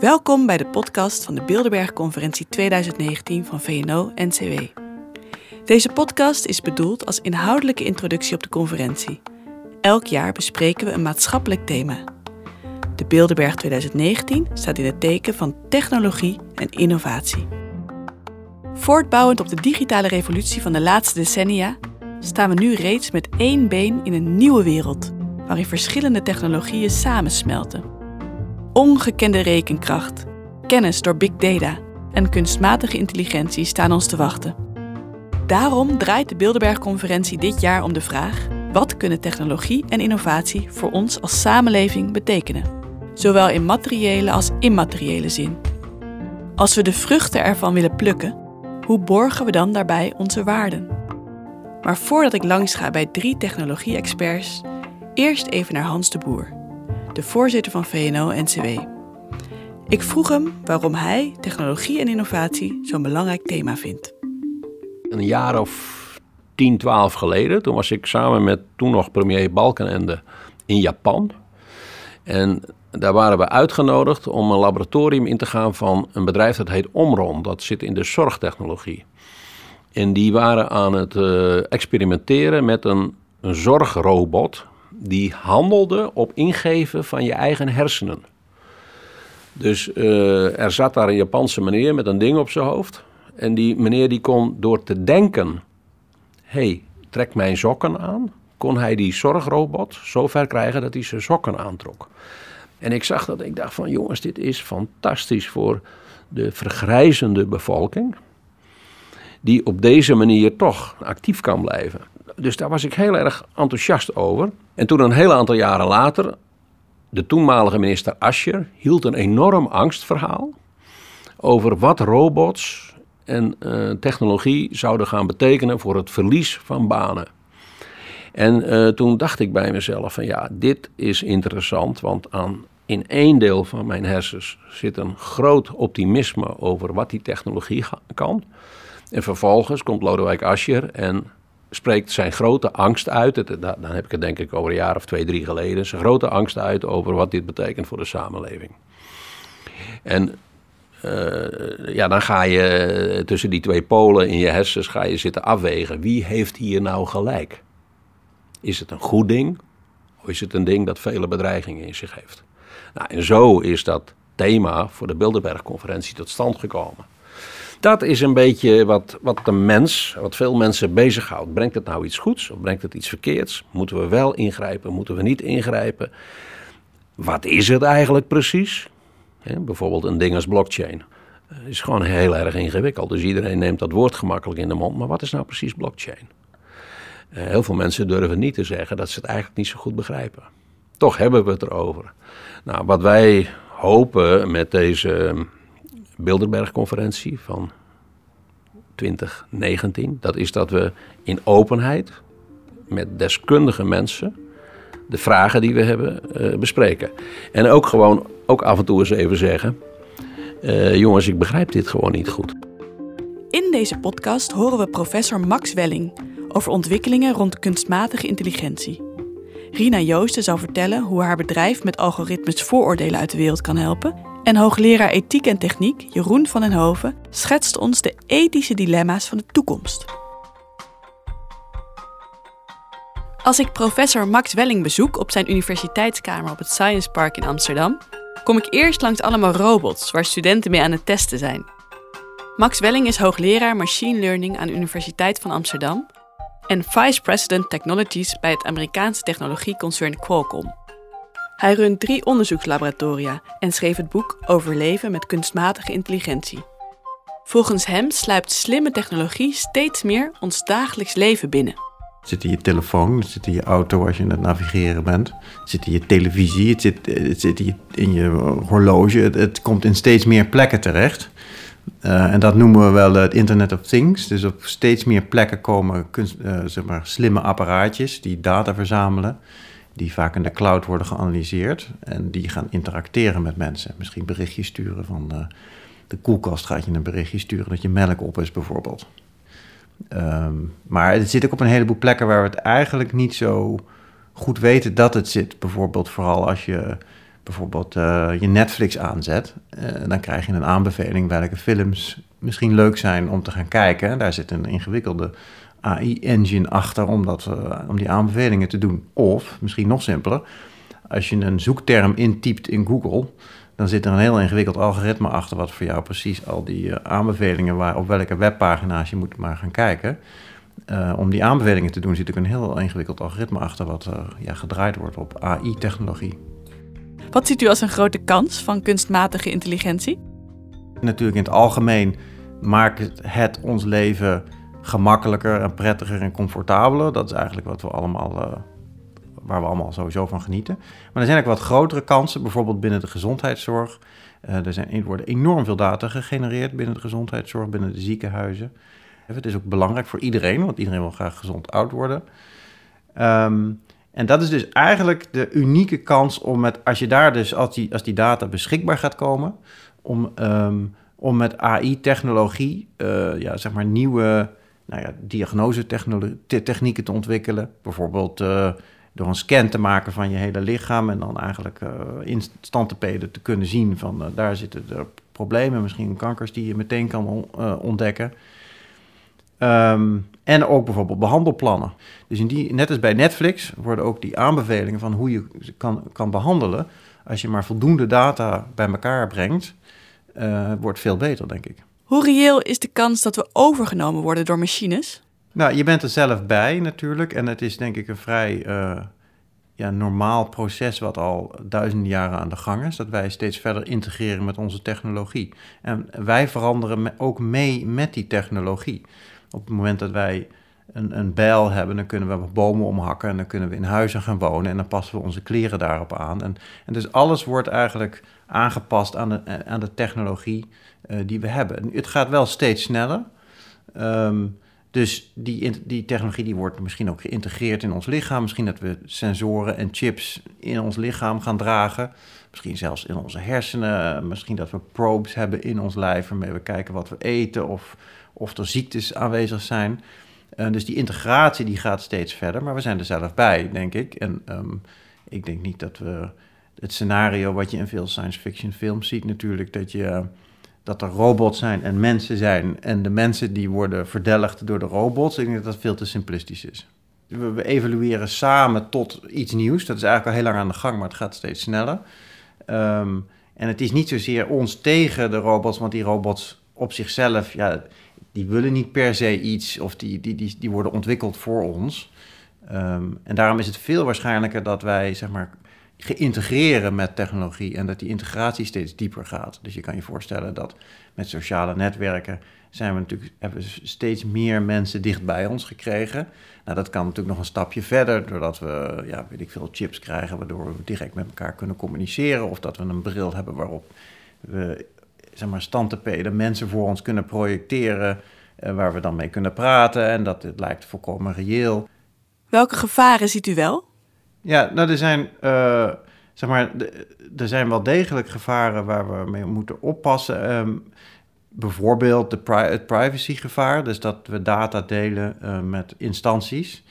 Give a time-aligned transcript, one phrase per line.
[0.00, 4.62] Welkom bij de podcast van de Bilderberg-conferentie 2019 van VNO-NCW.
[5.64, 9.20] Deze podcast is bedoeld als inhoudelijke introductie op de conferentie.
[9.80, 12.04] Elk jaar bespreken we een maatschappelijk thema.
[12.96, 17.48] De Bilderberg 2019 staat in het teken van technologie en innovatie.
[18.74, 21.76] Voortbouwend op de digitale revolutie van de laatste decennia
[22.20, 25.12] staan we nu reeds met één been in een nieuwe wereld,
[25.46, 27.95] waarin verschillende technologieën samensmelten.
[28.76, 30.24] Ongekende rekenkracht,
[30.66, 31.78] kennis door big data
[32.12, 34.54] en kunstmatige intelligentie staan ons te wachten.
[35.46, 40.90] Daarom draait de Bilderberg-conferentie dit jaar om de vraag: wat kunnen technologie en innovatie voor
[40.90, 42.64] ons als samenleving betekenen?
[43.14, 45.56] Zowel in materiële als immateriële zin.
[46.54, 48.36] Als we de vruchten ervan willen plukken,
[48.86, 50.88] hoe borgen we dan daarbij onze waarden?
[51.82, 54.60] Maar voordat ik langs ga bij drie technologie-experts,
[55.14, 56.55] eerst even naar Hans de Boer,
[57.16, 58.66] de voorzitter van VNO-NCW.
[59.88, 64.14] Ik vroeg hem waarom hij technologie en innovatie zo'n belangrijk thema vindt.
[65.08, 66.20] Een jaar of
[66.54, 70.22] 10, 12 geleden, toen was ik samen met toen nog premier Balkenende
[70.66, 71.30] in Japan.
[72.22, 76.68] En daar waren we uitgenodigd om een laboratorium in te gaan van een bedrijf dat
[76.68, 77.42] heet Omron.
[77.42, 79.04] Dat zit in de zorgtechnologie.
[79.92, 84.66] En die waren aan het uh, experimenteren met een zorgrobot
[84.98, 88.24] die handelde op ingeven van je eigen hersenen.
[89.52, 93.04] Dus uh, er zat daar een Japanse meneer met een ding op zijn hoofd.
[93.34, 95.62] En die meneer die kon door te denken,
[96.42, 101.22] hey, trek mijn sokken aan, kon hij die zorgrobot zo ver krijgen dat hij zijn
[101.22, 102.08] sokken aantrok.
[102.78, 105.80] En ik zag dat, ik dacht van jongens, dit is fantastisch voor
[106.28, 108.16] de vergrijzende bevolking
[109.40, 112.00] die op deze manier toch actief kan blijven.
[112.36, 114.50] Dus daar was ik heel erg enthousiast over.
[114.74, 116.34] En toen een heel aantal jaren later,
[117.08, 120.50] de toenmalige minister Ascher hield een enorm angstverhaal
[121.36, 127.26] over wat robots en uh, technologie zouden gaan betekenen voor het verlies van banen.
[128.32, 133.06] En uh, toen dacht ik bij mezelf van ja, dit is interessant, want aan, in
[133.06, 138.44] één deel van mijn hersens zit een groot optimisme over wat die technologie kan.
[139.10, 141.24] En vervolgens komt Lodewijk Asscher en
[141.70, 143.60] spreekt zijn grote angst uit.
[143.60, 145.86] dan heb ik het denk ik over een jaar of twee, drie geleden.
[145.86, 148.70] Zijn grote angst uit over wat dit betekent voor de samenleving.
[150.02, 150.38] En
[151.04, 155.42] uh, ja, dan ga je tussen die twee polen in je hersens ga je zitten
[155.42, 156.00] afwegen.
[156.00, 157.62] Wie heeft hier nou gelijk?
[158.60, 159.58] Is het een goed ding?
[160.22, 162.42] Of is het een ding dat vele bedreigingen in zich heeft?
[162.94, 167.15] Nou, en zo is dat thema voor de Bilderberg-conferentie tot stand gekomen.
[167.80, 171.54] Dat is een beetje wat, wat de mens, wat veel mensen bezighoudt.
[171.54, 173.64] Brengt het nou iets goeds of brengt het iets verkeerds?
[173.70, 176.10] Moeten we wel ingrijpen, moeten we niet ingrijpen?
[177.14, 178.88] Wat is het eigenlijk precies?
[179.58, 181.02] bijvoorbeeld een ding als blockchain.
[181.52, 183.08] Uh, is gewoon heel erg ingewikkeld.
[183.08, 184.96] Dus iedereen neemt dat woord gemakkelijk in de mond.
[184.96, 186.28] Maar wat is nou precies blockchain?
[187.30, 189.94] Uh, heel veel mensen durven niet te zeggen dat ze het eigenlijk niet zo goed
[189.94, 190.42] begrijpen.
[190.96, 192.12] Toch hebben we het erover.
[192.64, 195.46] Nou, wat wij hopen met deze
[196.16, 197.70] Bilderberg-conferentie van
[198.94, 200.18] 2019.
[200.20, 202.12] Dat is dat we in openheid
[202.88, 204.36] met deskundige mensen
[205.08, 207.10] de vragen die we hebben uh, bespreken.
[207.52, 209.78] En ook gewoon, ook af en toe eens even zeggen:
[210.62, 212.54] uh, jongens, ik begrijp dit gewoon niet goed.
[213.50, 216.12] In deze podcast horen we professor Max Welling
[216.48, 219.02] over ontwikkelingen rond kunstmatige intelligentie.
[219.72, 224.14] Rina Joosten zal vertellen hoe haar bedrijf met algoritmes vooroordelen uit de wereld kan helpen
[224.46, 229.38] en hoogleraar ethiek en techniek Jeroen van den Hoven schetst ons de ethische dilemma's van
[229.38, 230.04] de toekomst.
[233.42, 237.98] Als ik professor Max Welling bezoek op zijn universiteitskamer op het Science Park in Amsterdam,
[238.44, 241.64] kom ik eerst langs allemaal robots waar studenten mee aan het testen zijn.
[242.56, 246.06] Max Welling is hoogleraar machine learning aan de Universiteit van Amsterdam
[246.66, 250.85] en vice president technologies bij het Amerikaanse technologieconcern Qualcomm.
[251.56, 256.64] Hij runt drie onderzoekslaboratoria en schreef het boek Overleven met kunstmatige intelligentie.
[257.44, 261.74] Volgens hem sluipt slimme technologie steeds meer ons dagelijks leven binnen.
[262.20, 265.04] Het zit in je telefoon, het zit in je auto als je aan het navigeren
[265.04, 265.28] bent.
[265.60, 267.06] Het zit in je televisie, het zit,
[267.42, 268.28] het in je
[268.68, 269.18] horloge.
[269.18, 271.30] Het, komt in steeds meer plekken terecht.
[272.02, 274.26] Uh, en dat noemen we wel het Internet of Things.
[274.26, 279.38] Dus op steeds meer plekken komen uh, zeg maar, slimme apparaatjes die data verzamelen
[279.96, 283.94] die vaak in de cloud worden geanalyseerd en die gaan interacteren met mensen.
[283.98, 285.46] Misschien berichtjes sturen van de,
[286.06, 289.06] de koelkast gaat je een berichtje sturen dat je melk op is bijvoorbeeld.
[290.08, 293.78] Um, maar het zit ook op een heleboel plekken waar we het eigenlijk niet zo
[294.32, 295.58] goed weten dat het zit.
[295.58, 296.96] Bijvoorbeeld vooral als je
[297.42, 302.96] bijvoorbeeld eh, je Netflix aanzet, uh, dan krijg je een aanbeveling welke films misschien leuk
[302.96, 304.18] zijn om te gaan kijken.
[304.18, 305.30] Daar zit een ingewikkelde
[305.86, 309.04] AI-engine achter om, dat, uh, om die aanbevelingen te doen.
[309.12, 310.40] Of, misschien nog simpeler,
[311.08, 313.26] als je een zoekterm intypt in Google,
[313.76, 317.76] dan zit er een heel ingewikkeld algoritme achter wat voor jou precies al die aanbevelingen
[317.76, 320.18] waar, op welke webpagina's je moet maar gaan kijken.
[321.16, 324.96] om die aanbevelingen te doen zit er een heel ingewikkeld algoritme achter wat ja, gedraaid
[324.96, 326.38] wordt op AI-technologie.
[327.30, 330.18] Wat ziet u als een grote kans van kunstmatige intelligentie?
[331.00, 332.14] Natuurlijk in het algemeen
[332.60, 334.42] maakt het ons leven
[334.86, 337.12] gemakkelijker en prettiger en comfortabeler.
[337.12, 338.52] Dat is eigenlijk wat we allemaal, uh,
[339.42, 340.78] waar we allemaal sowieso van genieten.
[341.12, 343.98] Maar er zijn ook wat grotere kansen, bijvoorbeeld binnen de gezondheidszorg.
[344.48, 348.72] Uh, er, zijn, worden enorm veel data gegenereerd binnen de gezondheidszorg, binnen de ziekenhuizen.
[349.26, 352.22] Het is ook belangrijk voor iedereen, want iedereen wil graag gezond oud worden.
[353.18, 353.80] Um,
[354.10, 357.74] en dat is dus eigenlijk de unieke kans om met, als je daar dus, als
[357.74, 359.54] die, als die data beschikbaar gaat komen,
[360.02, 362.88] om, um, om met AI-technologie,
[363.38, 364.50] ja, zeg maar nieuwe
[364.86, 367.70] nou ja, diagnosetechnieken te ontwikkelen.
[367.82, 368.72] Bijvoorbeeld uh,
[369.12, 371.90] door een scan te maken van je hele lichaam en dan eigenlijk uh,
[372.24, 377.08] in standtepeden te kunnen zien van daar zitten er problemen, misschien kankers die je meteen
[377.08, 377.46] kan
[377.80, 378.32] ontdekken.
[379.58, 381.92] Um, en ook bijvoorbeeld behandelplannen.
[382.26, 385.46] Dus in die, net als bij Netflix worden ook die aanbevelingen van hoe je
[385.76, 386.86] kan, kan behandelen.
[387.24, 389.74] Als je maar voldoende data bij elkaar brengt,
[390.80, 391.85] wordt veel beter, denk ik.
[392.06, 395.22] Hoe reëel is de kans dat we overgenomen worden door machines?
[395.52, 397.32] Nou, je bent er zelf bij natuurlijk.
[397.32, 399.00] En het is denk ik een vrij uh,
[399.74, 402.96] ja, normaal proces wat al duizenden jaren aan de gang is.
[402.96, 405.52] Dat wij steeds verder integreren met onze technologie.
[405.82, 409.00] En wij veranderen ook mee met die technologie.
[409.50, 410.48] Op het moment dat wij
[410.92, 414.22] een, een bijl hebben, dan kunnen we bomen omhakken en dan kunnen we in huizen
[414.22, 416.42] gaan wonen en dan passen we onze kleren daarop aan.
[416.42, 416.56] En,
[416.86, 420.64] en dus alles wordt eigenlijk aangepast aan de, aan de technologie
[421.06, 421.90] uh, die we hebben.
[421.92, 423.22] Het gaat wel steeds sneller.
[423.96, 424.58] Um,
[424.90, 428.42] dus die, die technologie die wordt misschien ook geïntegreerd in ons lichaam.
[428.42, 432.12] Misschien dat we sensoren en chips in ons lichaam gaan dragen.
[432.50, 434.28] Misschien zelfs in onze hersenen.
[434.28, 437.96] Misschien dat we probes hebben in ons lijf waarmee we kijken wat we eten of,
[438.32, 440.00] of er ziektes aanwezig zijn.
[440.56, 443.94] Uh, dus die integratie die gaat steeds verder, maar we zijn er zelf bij, denk
[443.94, 444.14] ik.
[444.14, 444.82] En um,
[445.28, 446.28] ik denk niet dat we
[446.80, 450.24] het scenario wat je in veel science fiction films ziet natuurlijk, dat je
[450.82, 454.86] dat er robots zijn en mensen zijn en de mensen die worden verdelgd door de
[454.86, 455.38] robots.
[455.38, 456.86] Ik denk dat dat veel te simplistisch is.
[457.26, 459.84] We, evolueren samen tot iets nieuws.
[459.84, 461.98] Dat is eigenlijk al heel lang aan de gang, maar het gaat steeds sneller.
[462.66, 467.52] Um, en het is niet zozeer ons tegen de robots, want die robots op zichzelf,
[467.52, 467.82] ja,
[468.36, 472.12] die willen niet per se iets of die, die, die, worden ontwikkeld voor ons.
[472.72, 475.50] Um, en daarom is het veel waarschijnlijker dat wij zeg maar,
[475.96, 479.58] geïntegreren met technologie en dat die integratie steeds dieper gaat.
[479.62, 480.74] Dus je kan je voorstellen dat
[481.14, 482.40] met sociale netwerken
[482.70, 486.28] zijn we natuurlijk, hebben we steeds meer mensen dicht bij ons gekregen.
[486.64, 489.98] Nou, dat kan natuurlijk nog een stapje verder, doordat we, ja, weet ik veel, chips
[489.98, 492.50] krijgen, waardoor we direct met elkaar kunnen communiceren.
[492.50, 493.92] Of dat we een bril hebben waarop
[494.40, 494.86] we,
[495.38, 498.20] zeg maar, standtepeden mensen voor ons kunnen projecteren,
[498.56, 500.08] eh, waar we dan mee kunnen praten.
[500.08, 501.88] En dat het lijkt volkomen reëel.
[502.48, 503.84] Welke gevaren ziet u wel?
[504.40, 505.92] Ja, nou, er zijn, uh,
[506.34, 506.70] zeg maar,
[507.36, 510.50] er zijn wel degelijk gevaren waar we mee moeten oppassen.
[510.50, 510.84] Um,
[511.48, 516.84] bijvoorbeeld de pri het privacygevaar, dus dat we data delen uh, met instanties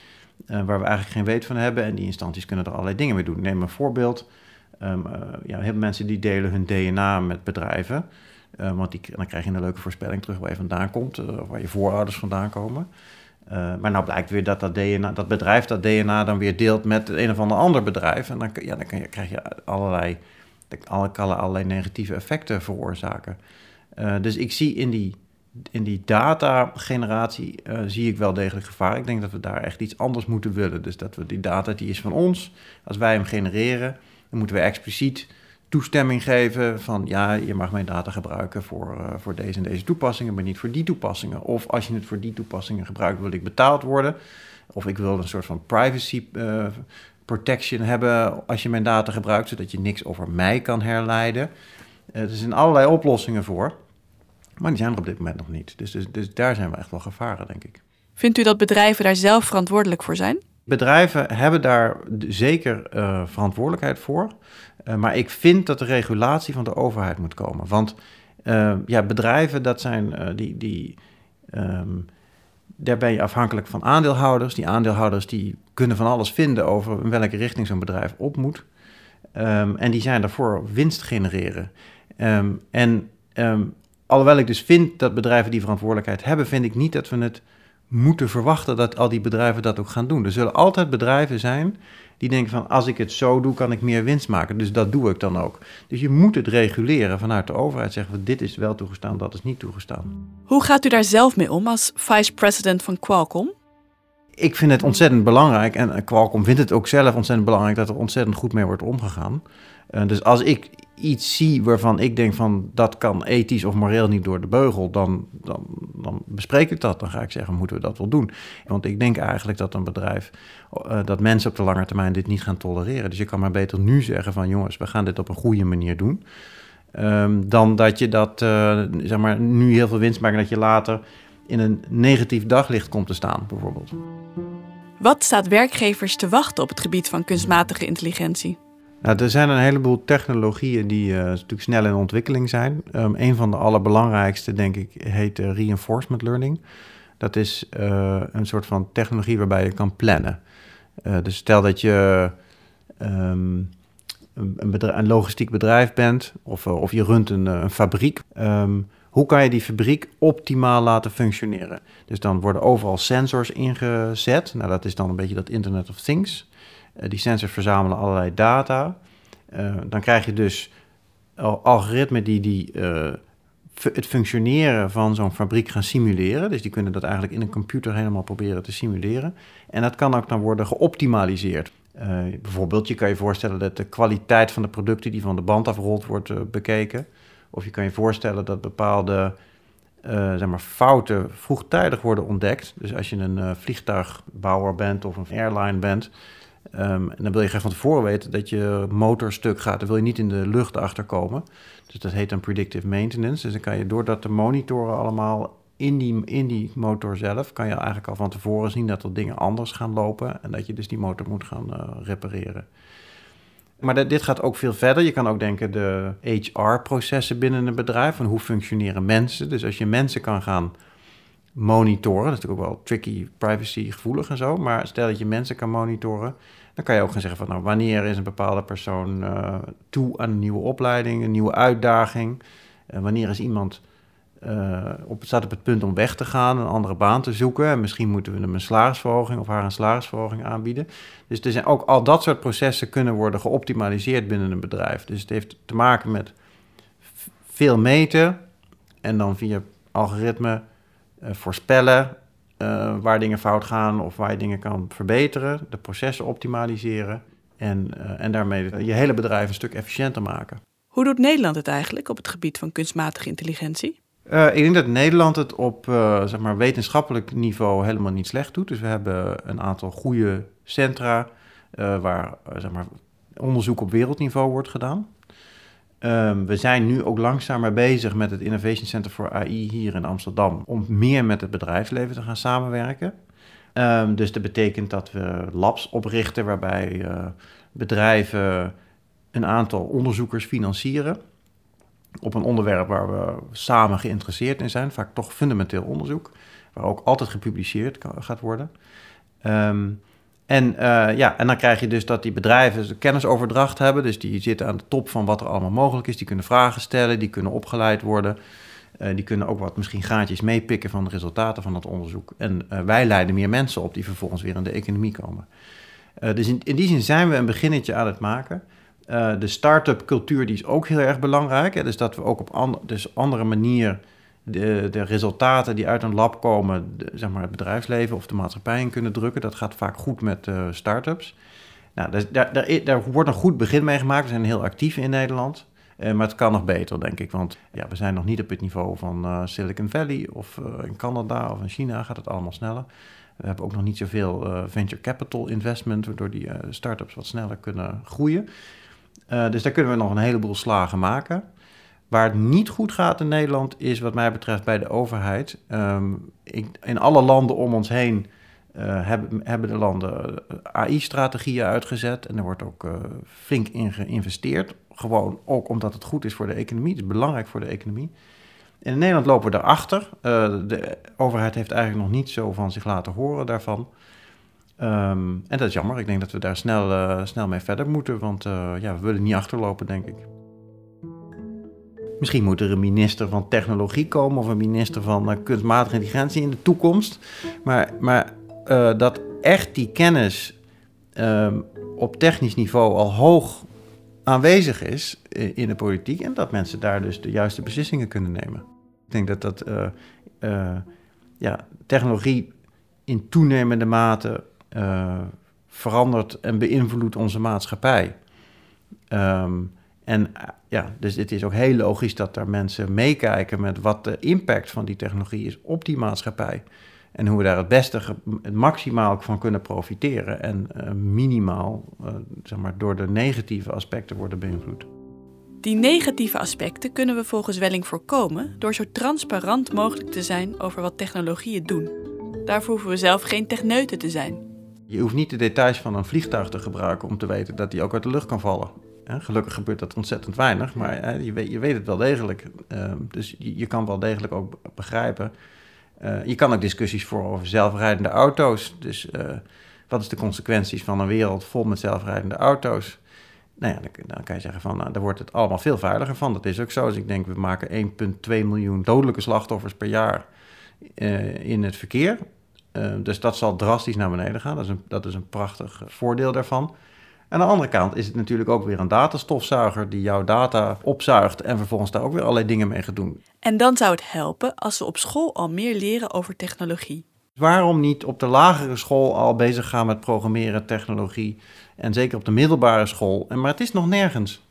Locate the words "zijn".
52.29-52.53, 54.79-54.91, 56.55-56.71, 60.15-60.37, 69.81-70.35, 80.01-80.21, 91.39-91.75, 139.29-139.49, 142.49-142.83, 241.51-241.65, 276.55-276.85, 294.69-294.91, 317.01-317.29, 334.29-334.45, 337.95-338.13, 430.23-430.59, 434.09-434.37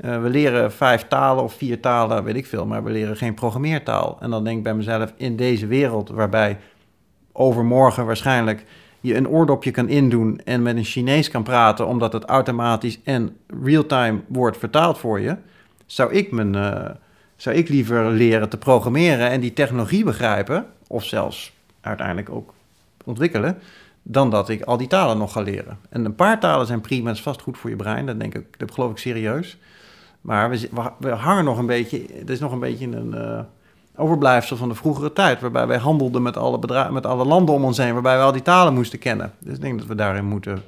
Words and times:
Uh, 0.00 0.22
we 0.22 0.28
leren 0.28 0.72
vijf 0.72 1.08
talen 1.08 1.44
of 1.44 1.52
vier 1.52 1.80
talen, 1.80 2.24
weet 2.24 2.36
ik 2.36 2.46
veel, 2.46 2.66
maar 2.66 2.84
we 2.84 2.90
leren 2.90 3.16
geen 3.16 3.34
programmeertaal. 3.34 4.16
En 4.20 4.30
dan 4.30 4.44
denk 4.44 4.56
ik 4.56 4.62
bij 4.62 4.74
mezelf, 4.74 5.12
in 5.16 5.36
deze 5.36 5.66
wereld 5.66 6.08
waarbij 6.08 6.58
overmorgen 7.32 8.06
waarschijnlijk 8.06 8.64
je 9.00 9.14
een 9.14 9.28
oordopje 9.28 9.70
kan 9.70 9.88
indoen 9.88 10.40
en 10.44 10.62
met 10.62 10.76
een 10.76 10.84
Chinees 10.84 11.30
kan 11.30 11.42
praten, 11.42 11.86
omdat 11.86 12.12
het 12.12 12.24
automatisch 12.24 12.98
en 13.04 13.36
real-time 13.62 14.20
wordt 14.26 14.56
vertaald 14.56 14.98
voor 14.98 15.20
je, 15.20 15.36
zou 15.86 16.12
ik, 16.12 16.32
mijn, 16.32 16.54
uh, 16.54 16.90
zou 17.36 17.56
ik 17.56 17.68
liever 17.68 18.10
leren 18.10 18.48
te 18.48 18.56
programmeren 18.58 19.30
en 19.30 19.40
die 19.40 19.52
technologie 19.52 20.04
begrijpen, 20.04 20.66
of 20.86 21.04
zelfs 21.04 21.52
uiteindelijk 21.80 22.30
ook 22.30 22.54
ontwikkelen, 23.04 23.58
dan 24.02 24.30
dat 24.30 24.48
ik 24.48 24.62
al 24.62 24.76
die 24.76 24.86
talen 24.86 25.18
nog 25.18 25.32
ga 25.32 25.40
leren. 25.40 25.78
En 25.88 26.04
een 26.04 26.14
paar 26.14 26.40
talen 26.40 26.66
zijn 26.66 26.80
prima, 26.80 27.06
dat 27.06 27.16
is 27.16 27.22
vast 27.22 27.40
goed 27.40 27.58
voor 27.58 27.70
je 27.70 27.76
brein, 27.76 28.06
dat, 28.06 28.20
denk 28.20 28.34
ik, 28.34 28.58
dat 28.58 28.72
geloof 28.72 28.90
ik 28.90 28.98
serieus. 28.98 29.58
Maar 30.20 30.50
we, 30.50 30.68
we, 30.98 31.08
hangen 31.08 31.44
nog 31.44 31.58
een 31.58 31.66
beetje, 31.66 32.04
het 32.12 32.30
is 32.30 32.40
nog 32.40 32.52
een 32.52 32.58
beetje 32.58 32.86
een 32.86 33.14
uh, 33.14 33.40
overblijfsel 33.98 34.56
van 34.56 34.68
de 34.68 34.74
vroegere 34.74 35.12
tijd, 35.12 35.40
waarbij 35.40 35.66
wij 35.66 35.78
handelden 35.78 36.22
met 36.22 36.36
alle, 36.36 36.90
met 36.90 37.06
alle 37.06 37.24
landen 37.24 37.54
om 37.54 37.64
ons 37.64 37.78
heen, 37.78 37.92
waarbij 37.92 38.16
we 38.16 38.22
al 38.22 38.32
die 38.32 38.42
talen 38.42 38.74
moesten 38.74 38.98
kennen. 38.98 39.32
Dus 39.38 39.54
ik 39.54 39.60
denk 39.60 39.78
dat 39.78 39.88
we 39.88 39.94
daarin 39.94 40.24
moeten 40.24 40.62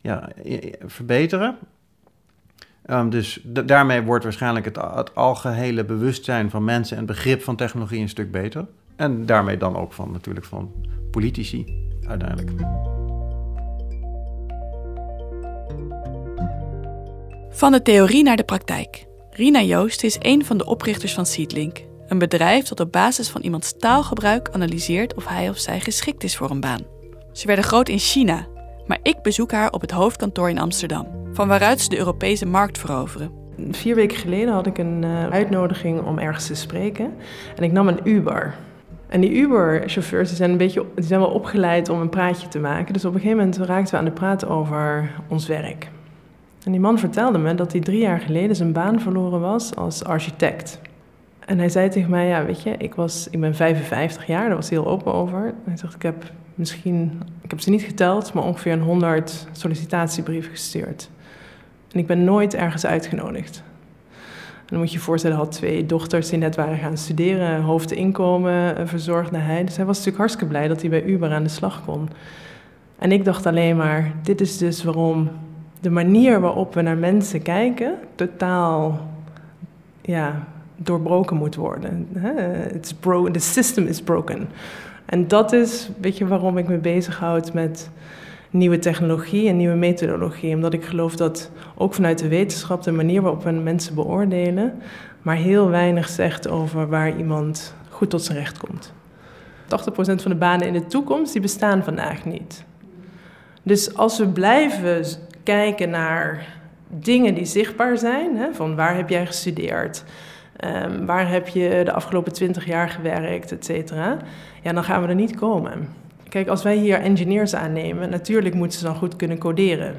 ja, 0.00 0.28
verbeteren. 0.84 1.56
Um, 2.86 3.10
dus 3.10 3.40
daarmee 3.44 4.02
wordt 4.02 4.24
waarschijnlijk 4.24 4.64
het, 4.64 4.76
het 4.94 5.14
algehele 5.14 5.84
bewustzijn 5.84 6.50
van 6.50 6.64
mensen 6.64 6.96
en 6.96 7.06
begrip 7.06 7.42
van 7.42 7.56
technologie 7.56 8.00
een 8.00 8.08
stuk 8.08 8.30
beter. 8.30 8.66
En 8.96 9.26
daarmee 9.26 9.56
dan 9.56 9.76
ook 9.76 9.92
van 9.92 10.10
natuurlijk 10.12 10.46
van 10.46 10.72
politici 11.10 11.66
uiteindelijk. 12.06 12.50
Van 17.50 17.72
de 17.72 17.82
theorie 17.82 18.22
naar 18.22 18.36
de 18.36 18.44
praktijk. 18.44 19.06
Rina 19.30 19.62
Joost 19.62 20.04
is 20.04 20.16
een 20.20 20.44
van 20.44 20.58
de 20.58 20.66
oprichters 20.66 21.14
van 21.14 21.26
Seedlink, 21.26 21.84
een 22.12 22.18
bedrijf 22.18 22.68
dat 22.68 22.80
op 22.80 22.92
basis 22.92 23.28
van 23.28 23.40
iemands 23.40 23.74
taalgebruik 23.78 24.48
analyseert 24.52 25.14
of 25.14 25.26
hij 25.26 25.48
of 25.48 25.58
zij 25.58 25.80
geschikt 25.80 26.24
is 26.24 26.36
voor 26.36 26.50
een 26.50 26.60
baan. 26.60 26.80
Ze 27.32 27.46
werden 27.46 27.64
groot 27.64 27.88
in 27.88 27.98
China, 27.98 28.46
maar 28.86 28.98
ik 29.02 29.22
bezoek 29.22 29.52
haar 29.52 29.70
op 29.70 29.80
het 29.80 29.90
hoofdkantoor 29.90 30.50
in 30.50 30.58
Amsterdam, 30.58 31.06
van 31.32 31.48
waaruit 31.48 31.80
ze 31.80 31.88
de 31.88 31.98
Europese 31.98 32.46
markt 32.46 32.78
veroveren. 32.78 33.30
Vier 33.70 33.94
weken 33.94 34.16
geleden 34.16 34.54
had 34.54 34.66
ik 34.66 34.78
een 34.78 35.02
uh, 35.02 35.28
uitnodiging 35.28 36.02
om 36.02 36.18
ergens 36.18 36.46
te 36.46 36.54
spreken 36.54 37.14
en 37.56 37.62
ik 37.62 37.72
nam 37.72 37.88
een 37.88 38.00
Uber. 38.04 38.54
En 39.08 39.20
die 39.20 39.30
Uber-chauffeurs 39.30 40.36
zijn, 40.36 40.50
een 40.50 40.56
beetje, 40.56 40.84
die 40.94 41.04
zijn 41.04 41.20
wel 41.20 41.30
opgeleid 41.30 41.88
om 41.88 42.00
een 42.00 42.08
praatje 42.08 42.48
te 42.48 42.58
maken. 42.58 42.92
Dus 42.92 43.04
op 43.04 43.14
een 43.14 43.20
gegeven 43.20 43.38
moment 43.38 43.56
raakten 43.56 43.92
we 43.92 43.98
aan 43.98 44.04
de 44.04 44.10
praat 44.10 44.46
over 44.46 45.10
ons 45.28 45.46
werk. 45.46 45.90
En 46.64 46.70
die 46.70 46.80
man 46.80 46.98
vertelde 46.98 47.38
me 47.38 47.54
dat 47.54 47.72
hij 47.72 47.80
drie 47.80 48.00
jaar 48.00 48.20
geleden 48.20 48.56
zijn 48.56 48.72
baan 48.72 49.00
verloren 49.00 49.40
was 49.40 49.74
als 49.74 50.04
architect. 50.04 50.80
En 51.52 51.58
hij 51.58 51.68
zei 51.68 51.88
tegen 51.88 52.10
mij, 52.10 52.26
ja, 52.26 52.44
weet 52.44 52.62
je, 52.62 52.74
ik, 52.76 52.94
was, 52.94 53.28
ik 53.30 53.40
ben 53.40 53.54
55 53.54 54.26
jaar, 54.26 54.46
daar 54.46 54.56
was 54.56 54.68
hij 54.68 54.78
heel 54.78 54.90
open 54.90 55.12
over. 55.12 55.54
Hij 55.64 55.76
zegt, 55.76 55.94
ik 55.94 56.02
heb 56.02 56.32
misschien, 56.54 57.22
ik 57.42 57.50
heb 57.50 57.60
ze 57.60 57.70
niet 57.70 57.82
geteld, 57.82 58.32
maar 58.32 58.44
ongeveer 58.44 58.72
een 58.72 58.80
100 58.80 59.46
sollicitatiebrieven 59.52 60.50
gestuurd. 60.50 61.10
En 61.92 61.98
ik 61.98 62.06
ben 62.06 62.24
nooit 62.24 62.54
ergens 62.54 62.86
uitgenodigd. 62.86 63.62
En 64.56 64.66
dan 64.66 64.78
moet 64.78 64.90
je 64.90 64.96
je 64.96 65.02
voorstellen, 65.02 65.36
hij 65.36 65.44
had 65.44 65.54
twee 65.54 65.86
dochters 65.86 66.28
die 66.28 66.38
net 66.38 66.56
waren 66.56 66.78
gaan 66.78 66.96
studeren, 66.96 67.60
hoofdinkomen 67.60 68.76
eh, 68.76 68.86
verzorgde 68.86 69.38
hij. 69.38 69.64
Dus 69.64 69.76
hij 69.76 69.84
was 69.84 69.96
natuurlijk 69.96 70.18
hartstikke 70.18 70.52
blij 70.52 70.68
dat 70.68 70.80
hij 70.80 70.90
bij 70.90 71.04
Uber 71.04 71.32
aan 71.32 71.42
de 71.42 71.48
slag 71.48 71.84
kon. 71.84 72.08
En 72.98 73.12
ik 73.12 73.24
dacht 73.24 73.46
alleen 73.46 73.76
maar, 73.76 74.12
dit 74.22 74.40
is 74.40 74.58
dus 74.58 74.82
waarom 74.82 75.30
de 75.80 75.90
manier 75.90 76.40
waarop 76.40 76.74
we 76.74 76.82
naar 76.82 76.98
mensen 76.98 77.42
kijken 77.42 77.94
totaal 78.14 79.00
ja, 80.00 80.46
doorbroken 80.84 81.36
moet 81.36 81.54
worden. 81.54 82.08
It's 82.74 82.92
bro 82.92 83.30
the 83.30 83.38
system 83.38 83.86
is 83.86 84.02
broken. 84.02 84.48
En 85.04 85.28
dat 85.28 85.52
is 85.52 85.90
weet 86.00 86.18
je, 86.18 86.26
waarom 86.26 86.58
ik 86.58 86.68
me 86.68 86.76
bezighoud 86.78 87.52
met 87.52 87.90
nieuwe 88.50 88.78
technologie 88.78 89.48
en 89.48 89.56
nieuwe 89.56 89.74
methodologie. 89.74 90.54
Omdat 90.54 90.72
ik 90.72 90.84
geloof 90.84 91.16
dat 91.16 91.50
ook 91.74 91.94
vanuit 91.94 92.18
de 92.18 92.28
wetenschap 92.28 92.82
de 92.82 92.92
manier 92.92 93.22
waarop 93.22 93.44
we 93.44 93.50
mensen 93.50 93.94
beoordelen, 93.94 94.72
maar 95.22 95.36
heel 95.36 95.68
weinig 95.68 96.08
zegt 96.08 96.48
over 96.48 96.88
waar 96.88 97.16
iemand 97.16 97.74
goed 97.88 98.10
tot 98.10 98.22
zijn 98.22 98.38
recht 98.38 98.58
komt. 98.58 98.92
80% 99.64 99.66
van 99.94 100.30
de 100.30 100.34
banen 100.34 100.66
in 100.66 100.72
de 100.72 100.86
toekomst 100.86 101.32
die 101.32 101.42
bestaan 101.42 101.84
vandaag 101.84 102.24
niet. 102.24 102.64
Dus 103.62 103.94
als 103.94 104.18
we 104.18 104.28
blijven 104.28 105.04
kijken 105.42 105.90
naar 105.90 106.46
dingen 107.00 107.34
die 107.34 107.44
zichtbaar 107.44 107.98
zijn. 107.98 108.36
Hè, 108.36 108.52
van 108.52 108.76
waar 108.76 108.96
heb 108.96 109.08
jij 109.08 109.26
gestudeerd? 109.26 110.04
Um, 110.64 111.06
waar 111.06 111.30
heb 111.30 111.48
je 111.48 111.80
de 111.84 111.92
afgelopen 111.92 112.32
twintig 112.32 112.66
jaar 112.66 112.88
gewerkt, 112.88 113.52
et 113.52 113.64
cetera? 113.64 114.16
Ja, 114.62 114.72
dan 114.72 114.84
gaan 114.84 115.02
we 115.02 115.08
er 115.08 115.14
niet 115.14 115.36
komen. 115.36 115.88
Kijk, 116.28 116.48
als 116.48 116.62
wij 116.62 116.76
hier 116.76 117.00
engineers 117.00 117.54
aannemen, 117.54 118.10
natuurlijk 118.10 118.54
moeten 118.54 118.78
ze 118.78 118.84
dan 118.84 118.94
goed 118.94 119.16
kunnen 119.16 119.38
coderen. 119.38 119.94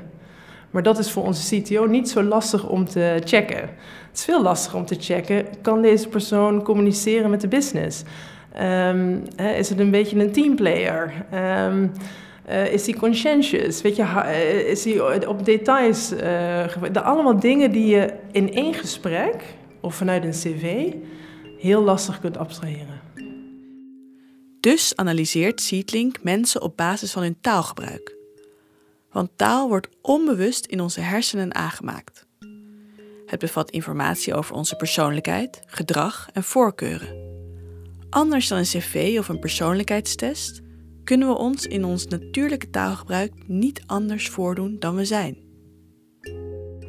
Maar 0.71 0.83
dat 0.83 0.97
is 0.97 1.11
voor 1.11 1.23
onze 1.23 1.61
CTO 1.61 1.85
niet 1.85 2.09
zo 2.09 2.23
lastig 2.23 2.67
om 2.67 2.85
te 2.85 3.21
checken. 3.23 3.59
Het 3.59 4.17
is 4.17 4.23
veel 4.23 4.41
lastiger 4.41 4.79
om 4.79 4.85
te 4.85 4.95
checken, 4.99 5.45
kan 5.61 5.81
deze 5.81 6.07
persoon 6.07 6.63
communiceren 6.63 7.29
met 7.29 7.41
de 7.41 7.47
business? 7.47 8.03
Hè, 9.35 9.51
is 9.57 9.69
het 9.69 9.79
een 9.79 9.91
beetje 9.91 10.19
een 10.19 10.31
teamplayer? 10.31 11.13
Um, 11.67 11.91
uh, 12.49 12.73
is 12.73 12.85
hij 12.85 12.95
conscientious? 12.95 13.81
Weet 13.81 13.95
je, 13.95 14.03
uh, 14.03 14.69
is 14.69 14.85
hij 14.85 15.25
op 15.27 15.45
details? 15.45 16.13
Uh, 16.13 16.19
de, 16.91 17.01
allemaal 17.01 17.39
dingen 17.39 17.71
die 17.71 17.87
je 17.87 18.13
in 18.31 18.53
één 18.53 18.73
gesprek 18.73 19.43
of 19.83 19.95
vanuit 19.95 20.23
een 20.23 20.31
cv 20.31 20.93
heel 21.57 21.83
lastig 21.83 22.19
kunt 22.19 22.37
abstraheren. 22.37 23.01
Dus 24.59 24.95
analyseert 24.95 25.61
Seedlink 25.61 26.23
mensen 26.23 26.61
op 26.61 26.77
basis 26.77 27.11
van 27.11 27.21
hun 27.21 27.37
taalgebruik. 27.41 28.15
Want 29.11 29.29
taal 29.35 29.67
wordt 29.67 29.87
onbewust 30.01 30.65
in 30.65 30.81
onze 30.81 31.01
hersenen 31.01 31.55
aangemaakt. 31.55 32.25
Het 33.25 33.39
bevat 33.39 33.69
informatie 33.69 34.33
over 34.33 34.55
onze 34.55 34.75
persoonlijkheid, 34.75 35.61
gedrag 35.65 36.29
en 36.33 36.43
voorkeuren. 36.43 37.21
Anders 38.09 38.47
dan 38.47 38.57
een 38.57 38.63
cv 38.63 39.15
of 39.19 39.29
een 39.29 39.39
persoonlijkheidstest 39.39 40.61
kunnen 41.03 41.27
we 41.27 41.37
ons 41.37 41.65
in 41.65 41.85
ons 41.85 42.07
natuurlijke 42.07 42.69
taalgebruik 42.69 43.33
niet 43.47 43.83
anders 43.85 44.29
voordoen 44.29 44.75
dan 44.79 44.95
we 44.95 45.05
zijn. 45.05 45.37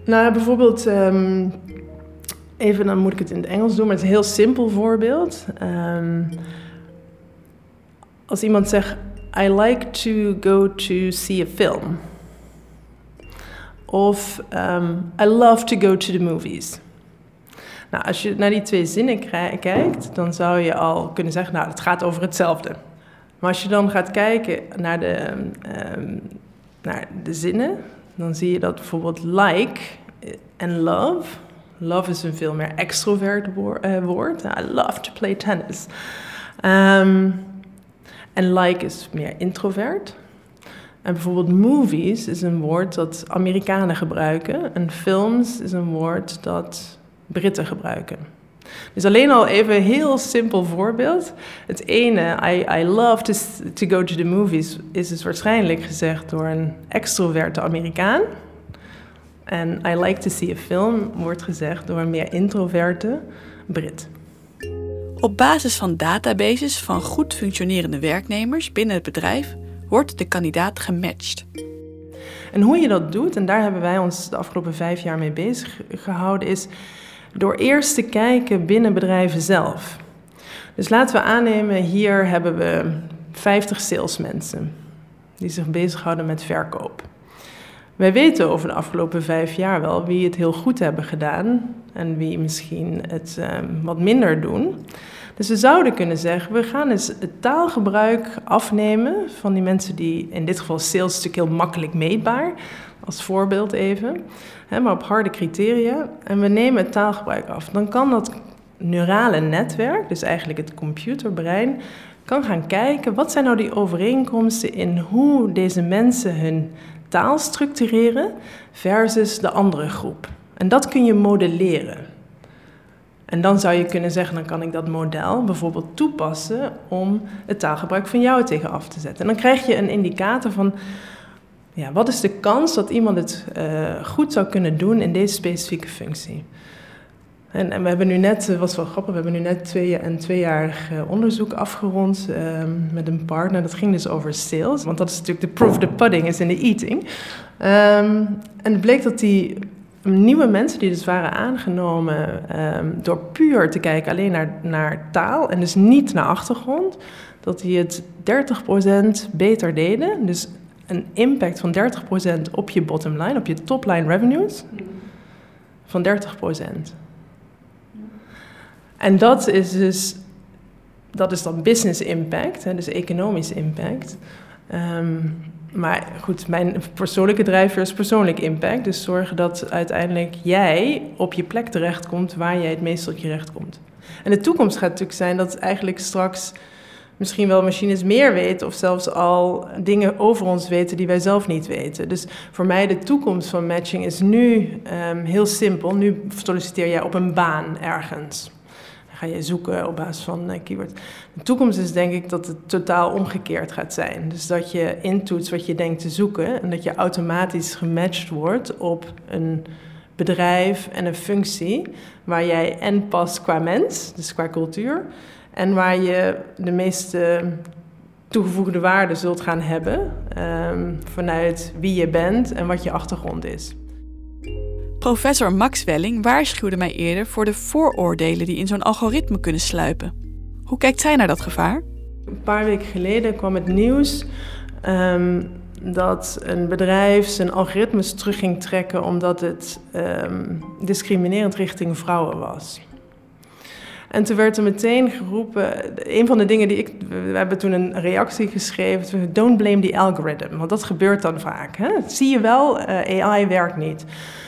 Nou, 0.05 0.33
bijvoorbeeld, 0.33 0.87
um, 0.87 1.53
even 2.57 2.87
dan 2.87 2.99
moet 2.99 3.13
ik 3.13 3.19
het 3.19 3.31
in 3.31 3.37
het 3.37 3.47
Engels 3.47 3.77
doen, 3.77 3.87
maar 3.87 3.95
het 3.95 4.05
is 4.05 4.11
een 4.11 4.15
heel 4.15 4.23
simpel 4.23 4.69
voorbeeld. 4.69 5.47
Um, 5.63 6.29
als 8.27 8.43
iemand 8.43 8.69
zegt, 8.69 8.97
I 9.41 9.49
like 9.53 9.91
to 9.91 10.37
go 10.41 10.75
to 10.75 11.11
see 11.11 11.43
a 11.43 11.47
film. 11.55 11.99
Of 13.85 14.41
um, 14.55 15.13
I 15.21 15.25
love 15.25 15.65
to 15.65 15.77
go 15.79 15.97
to 15.97 16.13
the 16.13 16.23
movies. 16.23 16.79
Nou, 17.91 18.05
als 18.05 18.23
je 18.23 18.35
naar 18.37 18.51
die 18.51 18.63
twee 18.63 18.87
zinnen 18.87 19.19
kijkt, 19.61 20.15
dan 20.15 20.35
zou 20.35 20.59
je 20.59 20.75
al 20.75 21.09
kunnen 21.09 21.33
zeggen, 21.33 21.55
nou, 21.55 21.69
het 21.69 21.81
gaat 21.81 22.03
over 22.03 22.23
hetzelfde. 22.23 22.77
Maar 23.39 23.51
als 23.51 23.63
je 23.63 23.69
dan 23.69 23.91
gaat 23.91 24.11
kijken 24.11 24.61
naar 24.77 25.01
de, 25.01 25.33
um, 25.97 26.21
naar 26.83 27.09
de 27.23 27.35
zinnen, 27.35 27.77
dan 28.15 28.35
zie 28.35 28.53
je 28.53 28.59
dat 28.59 28.75
bijvoorbeeld 28.75 29.25
like 29.25 29.81
en 30.57 30.79
love. 30.79 31.29
Love 31.79 32.11
is 32.11 32.23
een 32.23 32.35
veel 32.35 32.55
meer 32.55 32.73
extrovert 32.75 33.49
eh, 33.81 34.05
woord. 34.05 34.43
I 34.45 34.63
love 34.71 35.01
to 35.01 35.13
play 35.13 35.35
tennis. 35.35 35.87
Um, 36.65 37.45
en 38.33 38.53
like 38.53 38.85
is 38.85 39.09
meer 39.13 39.35
introvert. 39.39 40.15
En 41.03 41.13
bijvoorbeeld 41.13 41.53
movies 41.53 42.29
is 42.29 42.43
een 42.43 42.61
woord 42.61 42.95
dat 42.95 43.25
Amerikanen 43.29 43.97
gebruiken. 43.97 44.75
En 44.75 44.91
films 44.91 45.61
is 45.61 45.73
een 45.73 45.91
woord 45.91 46.43
dat 46.43 46.99
Britten 47.27 47.67
gebruiken. 47.67 48.19
Dus 48.93 49.05
alleen 49.05 49.31
al 49.31 49.47
even 49.47 49.77
een 49.77 49.83
heel 49.83 50.19
simpel 50.19 50.65
voorbeeld. 50.65 51.33
Het 51.67 51.87
ene, 51.87 52.37
I, 52.45 52.81
I 52.81 52.85
love 52.85 53.23
to, 53.23 53.33
to 53.75 53.87
go 53.87 54.05
to 54.05 54.15
the 54.15 54.25
movies, 54.25 54.79
is 54.93 55.09
dus 55.09 55.25
waarschijnlijk 55.25 55.83
gezegd 55.83 56.31
door 56.31 56.47
een 56.47 56.75
extroverte 56.89 57.61
Amerikaan. 57.61 58.21
En 59.45 59.81
I 59.87 59.97
like 59.97 60.21
to 60.21 60.31
see 60.31 60.53
a 60.53 60.57
film 60.57 61.13
wordt 61.15 61.43
gezegd 61.43 61.87
door 61.87 61.99
een 61.99 62.11
meer 62.11 62.33
introverte 62.33 63.21
Brit. 63.67 64.09
Op 65.21 65.37
basis 65.37 65.77
van 65.77 65.97
databases 65.97 66.79
van 66.79 67.03
goed 67.03 67.35
functionerende 67.35 67.99
werknemers 67.99 68.73
binnen 68.73 68.95
het 68.95 69.05
bedrijf 69.05 69.57
wordt 69.89 70.19
de 70.19 70.25
kandidaat 70.25 70.81
gematcht. 70.81 71.45
En 72.53 72.61
hoe 72.61 72.77
je 72.77 72.89
dat 72.89 73.13
doet, 73.13 73.37
en 73.37 73.47
daar 73.47 73.63
hebben 73.63 73.81
wij 73.81 73.99
ons 73.99 74.31
de 74.31 74.37
afgelopen 74.37 74.75
vijf 74.75 75.01
jaar 75.01 75.19
mee 75.19 75.31
bezig 75.31 75.81
gehouden, 75.89 76.49
is 76.49 76.67
door 77.33 77.55
eerst 77.55 77.95
te 77.95 78.03
kijken 78.03 78.67
binnen 78.67 78.95
bedrijven 78.95 79.41
zelf. 79.41 79.97
Dus 80.75 80.89
laten 80.89 81.15
we 81.15 81.23
aannemen, 81.23 81.83
hier 81.83 82.27
hebben 82.27 82.57
we 82.57 82.93
50 83.33 83.81
salesmensen 83.81 84.73
die 85.37 85.49
zich 85.49 85.67
bezighouden 85.67 86.27
met 86.27 86.43
verkoop. 86.43 87.03
Wij 87.97 88.13
weten 88.13 88.51
over 88.51 88.69
de 88.69 88.75
afgelopen 88.75 89.23
vijf 89.23 89.55
jaar 89.55 89.81
wel 89.81 90.05
wie 90.05 90.25
het 90.25 90.35
heel 90.35 90.53
goed 90.53 90.79
hebben 90.79 91.05
gedaan 91.05 91.75
en 91.93 92.17
wie 92.17 92.39
misschien 92.39 93.03
het 93.09 93.39
um, 93.41 93.81
wat 93.83 93.99
minder 93.99 94.41
doen. 94.41 94.75
Dus 95.35 95.49
we 95.49 95.57
zouden 95.57 95.95
kunnen 95.95 96.19
zeggen, 96.19 96.53
we 96.53 96.63
gaan 96.63 96.91
eens 96.91 97.07
het 97.07 97.43
taalgebruik 97.43 98.27
afnemen 98.45 99.15
van 99.41 99.53
die 99.53 99.63
mensen 99.63 99.97
die, 99.97 100.29
in 100.31 100.45
dit 100.45 100.61
geval 100.61 100.79
sales 100.79 101.15
stuk 101.15 101.35
heel 101.35 101.47
makkelijk 101.47 101.95
meetbaar, 101.95 102.53
als 103.05 103.23
voorbeeld 103.23 103.73
even, 103.73 104.17
hè, 104.69 104.81
maar 104.81 104.93
op 104.93 105.03
harde 105.03 105.31
criteria. 105.31 106.09
En 106.23 106.41
we 106.41 106.49
nemen 106.49 106.83
het 106.83 106.93
taalgebruik 106.93 107.49
af. 107.49 107.69
Dan 107.69 107.89
kan 107.89 108.11
dat 108.11 108.33
neurale 108.77 109.41
netwerk, 109.41 110.09
dus 110.09 110.23
eigenlijk 110.23 110.59
het 110.59 110.75
computerbrein, 110.75 111.81
kan 112.25 112.45
gaan 112.45 112.67
kijken 112.67 113.15
wat 113.15 113.33
zijn 113.33 113.45
nou 113.45 113.57
die 113.57 113.75
overeenkomsten 113.75 114.75
in 114.75 114.99
hoe 114.99 115.53
deze 115.53 115.83
mensen 115.83 116.41
hun 116.41 116.71
taal 117.15 117.39
structureren 117.39 118.33
versus 118.73 119.39
de 119.39 119.51
andere 119.51 119.89
groep. 119.89 120.29
En 120.57 120.69
dat 120.69 120.89
kun 120.89 121.05
je 121.05 121.15
modelleren. 121.15 121.99
En 123.25 123.41
dan 123.41 123.61
zou 123.61 123.75
je 123.75 123.85
kunnen 123.85 124.11
zeggen, 124.11 124.35
dan 124.35 124.45
kan 124.45 124.63
ik 124.63 124.73
dat 124.73 124.89
model 124.89 125.45
bijvoorbeeld 125.45 125.97
toepassen 125.97 126.73
om 126.89 127.23
het 127.47 127.59
taalgebruik 127.59 128.07
van 128.07 128.21
jou 128.21 128.45
tegen 128.45 128.71
af 128.71 128.89
te 128.89 129.01
zetten. 129.01 129.21
En 129.21 129.27
dan 129.27 129.37
krijg 129.37 129.67
je 129.67 129.77
een 129.77 129.89
indicator 129.89 130.53
van, 130.53 130.73
ja, 131.73 131.93
wat 131.93 132.09
is 132.09 132.21
de 132.21 132.31
kans 132.31 132.75
dat 132.75 132.91
iemand 132.91 133.17
het 133.17 133.45
uh, 133.57 134.05
goed 134.05 134.33
zou 134.33 134.47
kunnen 134.47 134.77
doen 134.79 135.01
in 135.01 135.13
deze 135.13 135.35
specifieke 135.35 135.89
functie? 135.89 136.45
En, 137.55 137.71
en, 137.71 137.83
we 137.83 137.89
hebben 137.89 138.07
nu 138.07 138.17
net, 138.17 138.47
het 138.47 138.59
was 138.59 138.77
wel 138.77 138.85
grappig, 138.85 139.15
we 139.15 139.21
hebben 139.21 139.33
nu 139.33 139.49
net 139.49 139.65
twee, 139.65 140.03
een 140.03 140.19
tweejarig 140.19 140.93
uh, 140.93 141.11
onderzoek 141.11 141.53
afgerond 141.53 142.27
uh, 142.31 142.63
met 142.93 143.09
een 143.09 143.25
partner. 143.25 143.63
Dat 143.63 143.75
ging 143.75 143.93
dus 143.93 144.09
over 144.09 144.35
sales, 144.35 144.85
want 144.85 144.99
dat 144.99 145.11
is 145.11 145.19
natuurlijk 145.19 145.47
de 145.47 145.53
proof 145.53 145.79
the 145.79 145.87
pudding 145.87 146.27
is 146.27 146.41
in 146.41 146.49
the 146.49 146.59
eating. 146.59 147.03
Um, 147.03 148.39
en 148.63 148.73
het 148.73 148.81
bleek 148.81 149.03
dat 149.03 149.19
die 149.19 149.59
nieuwe 150.03 150.47
mensen 150.47 150.79
die 150.79 150.89
dus 150.89 151.05
waren 151.05 151.33
aangenomen 151.33 152.43
um, 152.77 152.99
door 153.03 153.19
puur 153.19 153.71
te 153.71 153.79
kijken 153.79 154.13
alleen 154.13 154.31
naar, 154.31 154.55
naar 154.63 155.09
taal 155.13 155.51
en 155.51 155.61
dus 155.61 155.75
niet 155.75 156.15
naar 156.15 156.27
achtergrond, 156.27 156.97
dat 157.41 157.61
die 157.61 157.79
het 157.79 158.03
30% 159.27 159.31
beter 159.33 159.75
deden. 159.75 160.27
Dus 160.27 160.49
een 160.87 161.07
impact 161.13 161.61
van 161.61 161.75
30% 162.49 162.51
op 162.51 162.71
je 162.71 162.83
bottom 162.83 163.23
line, 163.23 163.39
op 163.39 163.47
je 163.47 163.55
top 163.55 163.85
line 163.85 164.07
revenues, 164.07 164.65
van 165.85 166.07
30%. 166.07 167.04
En 169.05 169.19
dat 169.19 169.49
is 169.49 169.73
dus, 169.73 170.17
dat 171.11 171.33
is 171.33 171.43
dan 171.43 171.63
business 171.63 172.01
impact, 172.01 172.65
hè, 172.65 172.75
dus 172.75 172.89
economisch 172.89 173.53
impact. 173.53 174.17
Um, 174.75 175.37
maar 175.73 176.07
goed, 176.21 176.49
mijn 176.49 176.83
persoonlijke 176.95 177.43
drijver 177.43 177.83
is 177.83 177.93
persoonlijk 177.93 178.41
impact. 178.41 178.85
Dus 178.85 179.03
zorgen 179.03 179.37
dat 179.37 179.71
uiteindelijk 179.71 180.35
jij 180.43 181.03
op 181.17 181.33
je 181.33 181.43
plek 181.43 181.69
terechtkomt 181.69 182.35
waar 182.35 182.61
jij 182.61 182.71
het 182.71 182.81
meest 182.81 183.09
op 183.09 183.17
je 183.17 183.29
recht 183.29 183.53
komt. 183.53 183.81
En 184.25 184.31
de 184.31 184.41
toekomst 184.41 184.77
gaat 184.77 184.89
natuurlijk 184.89 185.19
zijn 185.19 185.37
dat 185.37 185.55
eigenlijk 185.55 185.99
straks 185.99 186.53
misschien 187.17 187.49
wel 187.49 187.63
machines 187.63 188.03
meer 188.03 188.33
weten 188.33 188.67
of 188.67 188.75
zelfs 188.75 189.11
al 189.11 189.69
dingen 189.79 190.19
over 190.19 190.47
ons 190.47 190.69
weten 190.69 190.97
die 190.97 191.07
wij 191.07 191.21
zelf 191.21 191.47
niet 191.47 191.67
weten. 191.67 192.09
Dus 192.09 192.27
voor 192.51 192.67
mij 192.67 192.87
de 192.87 192.99
toekomst 192.99 193.49
van 193.49 193.67
matching 193.67 194.05
is 194.05 194.21
nu 194.21 194.81
um, 195.11 195.25
heel 195.25 195.47
simpel. 195.47 195.95
Nu 195.95 196.23
solliciteer 196.45 196.89
jij 196.89 197.03
op 197.03 197.15
een 197.15 197.35
baan 197.35 197.79
ergens 197.81 198.53
ga 199.15 199.27
je 199.27 199.43
zoeken 199.43 199.87
op 199.87 199.97
basis 199.97 200.25
van 200.25 200.51
uh, 200.51 200.59
keyword. 200.63 200.93
De 201.33 201.43
toekomst 201.43 201.79
is 201.79 201.93
denk 201.93 202.13
ik 202.13 202.29
dat 202.29 202.47
het 202.47 202.69
totaal 202.69 203.13
omgekeerd 203.13 203.73
gaat 203.73 203.93
zijn. 203.93 204.29
Dus 204.29 204.47
dat 204.47 204.73
je 204.73 204.99
intoetst 205.01 205.51
wat 205.51 205.67
je 205.67 205.75
denkt 205.75 206.01
te 206.01 206.11
zoeken 206.11 206.63
en 206.63 206.71
dat 206.71 206.83
je 206.83 206.95
automatisch 206.95 207.75
gematcht 207.75 208.29
wordt 208.29 208.77
op 208.77 209.13
een 209.29 209.65
bedrijf 210.17 210.89
en 210.93 211.07
een 211.07 211.15
functie 211.15 211.87
waar 212.25 212.45
jij 212.45 212.79
en 212.79 213.09
past 213.09 213.43
qua 213.43 213.59
mens, 213.59 214.13
dus 214.15 214.35
qua 214.35 214.49
cultuur, 214.49 215.05
en 215.51 215.75
waar 215.75 215.97
je 216.01 216.37
de 216.57 216.73
meeste 216.73 217.53
toegevoegde 218.29 218.81
waarde 218.81 219.15
zult 219.15 219.41
gaan 219.41 219.61
hebben 219.61 220.13
um, 220.39 220.99
vanuit 221.05 221.75
wie 221.81 221.95
je 221.95 222.09
bent 222.09 222.53
en 222.53 222.67
wat 222.67 222.83
je 222.83 222.91
achtergrond 222.91 223.45
is. 223.45 223.75
Professor 225.05 225.53
Max 225.53 225.85
Welling 225.85 226.23
waarschuwde 226.23 226.77
mij 226.77 226.93
eerder 226.93 227.27
voor 227.27 227.45
de 227.45 227.55
vooroordelen 227.55 228.47
die 228.47 228.57
in 228.57 228.67
zo'n 228.67 228.83
algoritme 228.83 229.41
kunnen 229.41 229.61
sluipen. 229.61 230.15
Hoe 230.65 230.79
kijkt 230.79 231.01
zij 231.01 231.17
naar 231.17 231.27
dat 231.27 231.41
gevaar? 231.41 231.83
Een 232.27 232.43
paar 232.43 232.65
weken 232.65 232.87
geleden 232.87 233.37
kwam 233.37 233.55
het 233.55 233.67
nieuws 233.67 234.25
um, 234.89 235.51
dat 235.83 236.39
een 236.43 236.69
bedrijf 236.69 237.27
zijn 237.27 237.53
algoritmes 237.53 238.15
terug 238.15 238.39
ging 238.39 238.61
trekken 238.61 239.03
omdat 239.03 239.41
het 239.41 239.81
um, 239.95 240.65
discriminerend 240.85 241.55
richting 241.55 241.99
vrouwen 241.99 242.39
was. 242.39 242.81
En 244.15 244.25
toen 244.25 244.37
werd 244.37 244.57
er 244.57 244.63
meteen 244.63 245.11
geroepen, 245.11 245.73
een 246.17 246.27
van 246.27 246.39
de 246.39 246.45
dingen 246.45 246.69
die 246.69 246.77
ik, 246.77 246.91
we 247.09 247.37
hebben 247.37 247.59
toen 247.59 247.73
een 247.73 248.01
reactie 248.01 248.49
geschreven, 248.49 249.33
don't 249.33 249.57
blame 249.57 249.79
the 249.79 249.99
algorithm, 249.99 250.57
want 250.57 250.71
dat 250.71 250.85
gebeurt 250.85 251.23
dan 251.23 251.41
vaak. 251.41 251.77
Hè? 251.77 251.89
Zie 252.07 252.31
je 252.31 252.41
wel, 252.41 252.81
uh, 252.81 253.25
AI 253.25 253.47
werkt 253.47 253.77
niet. 253.77 254.05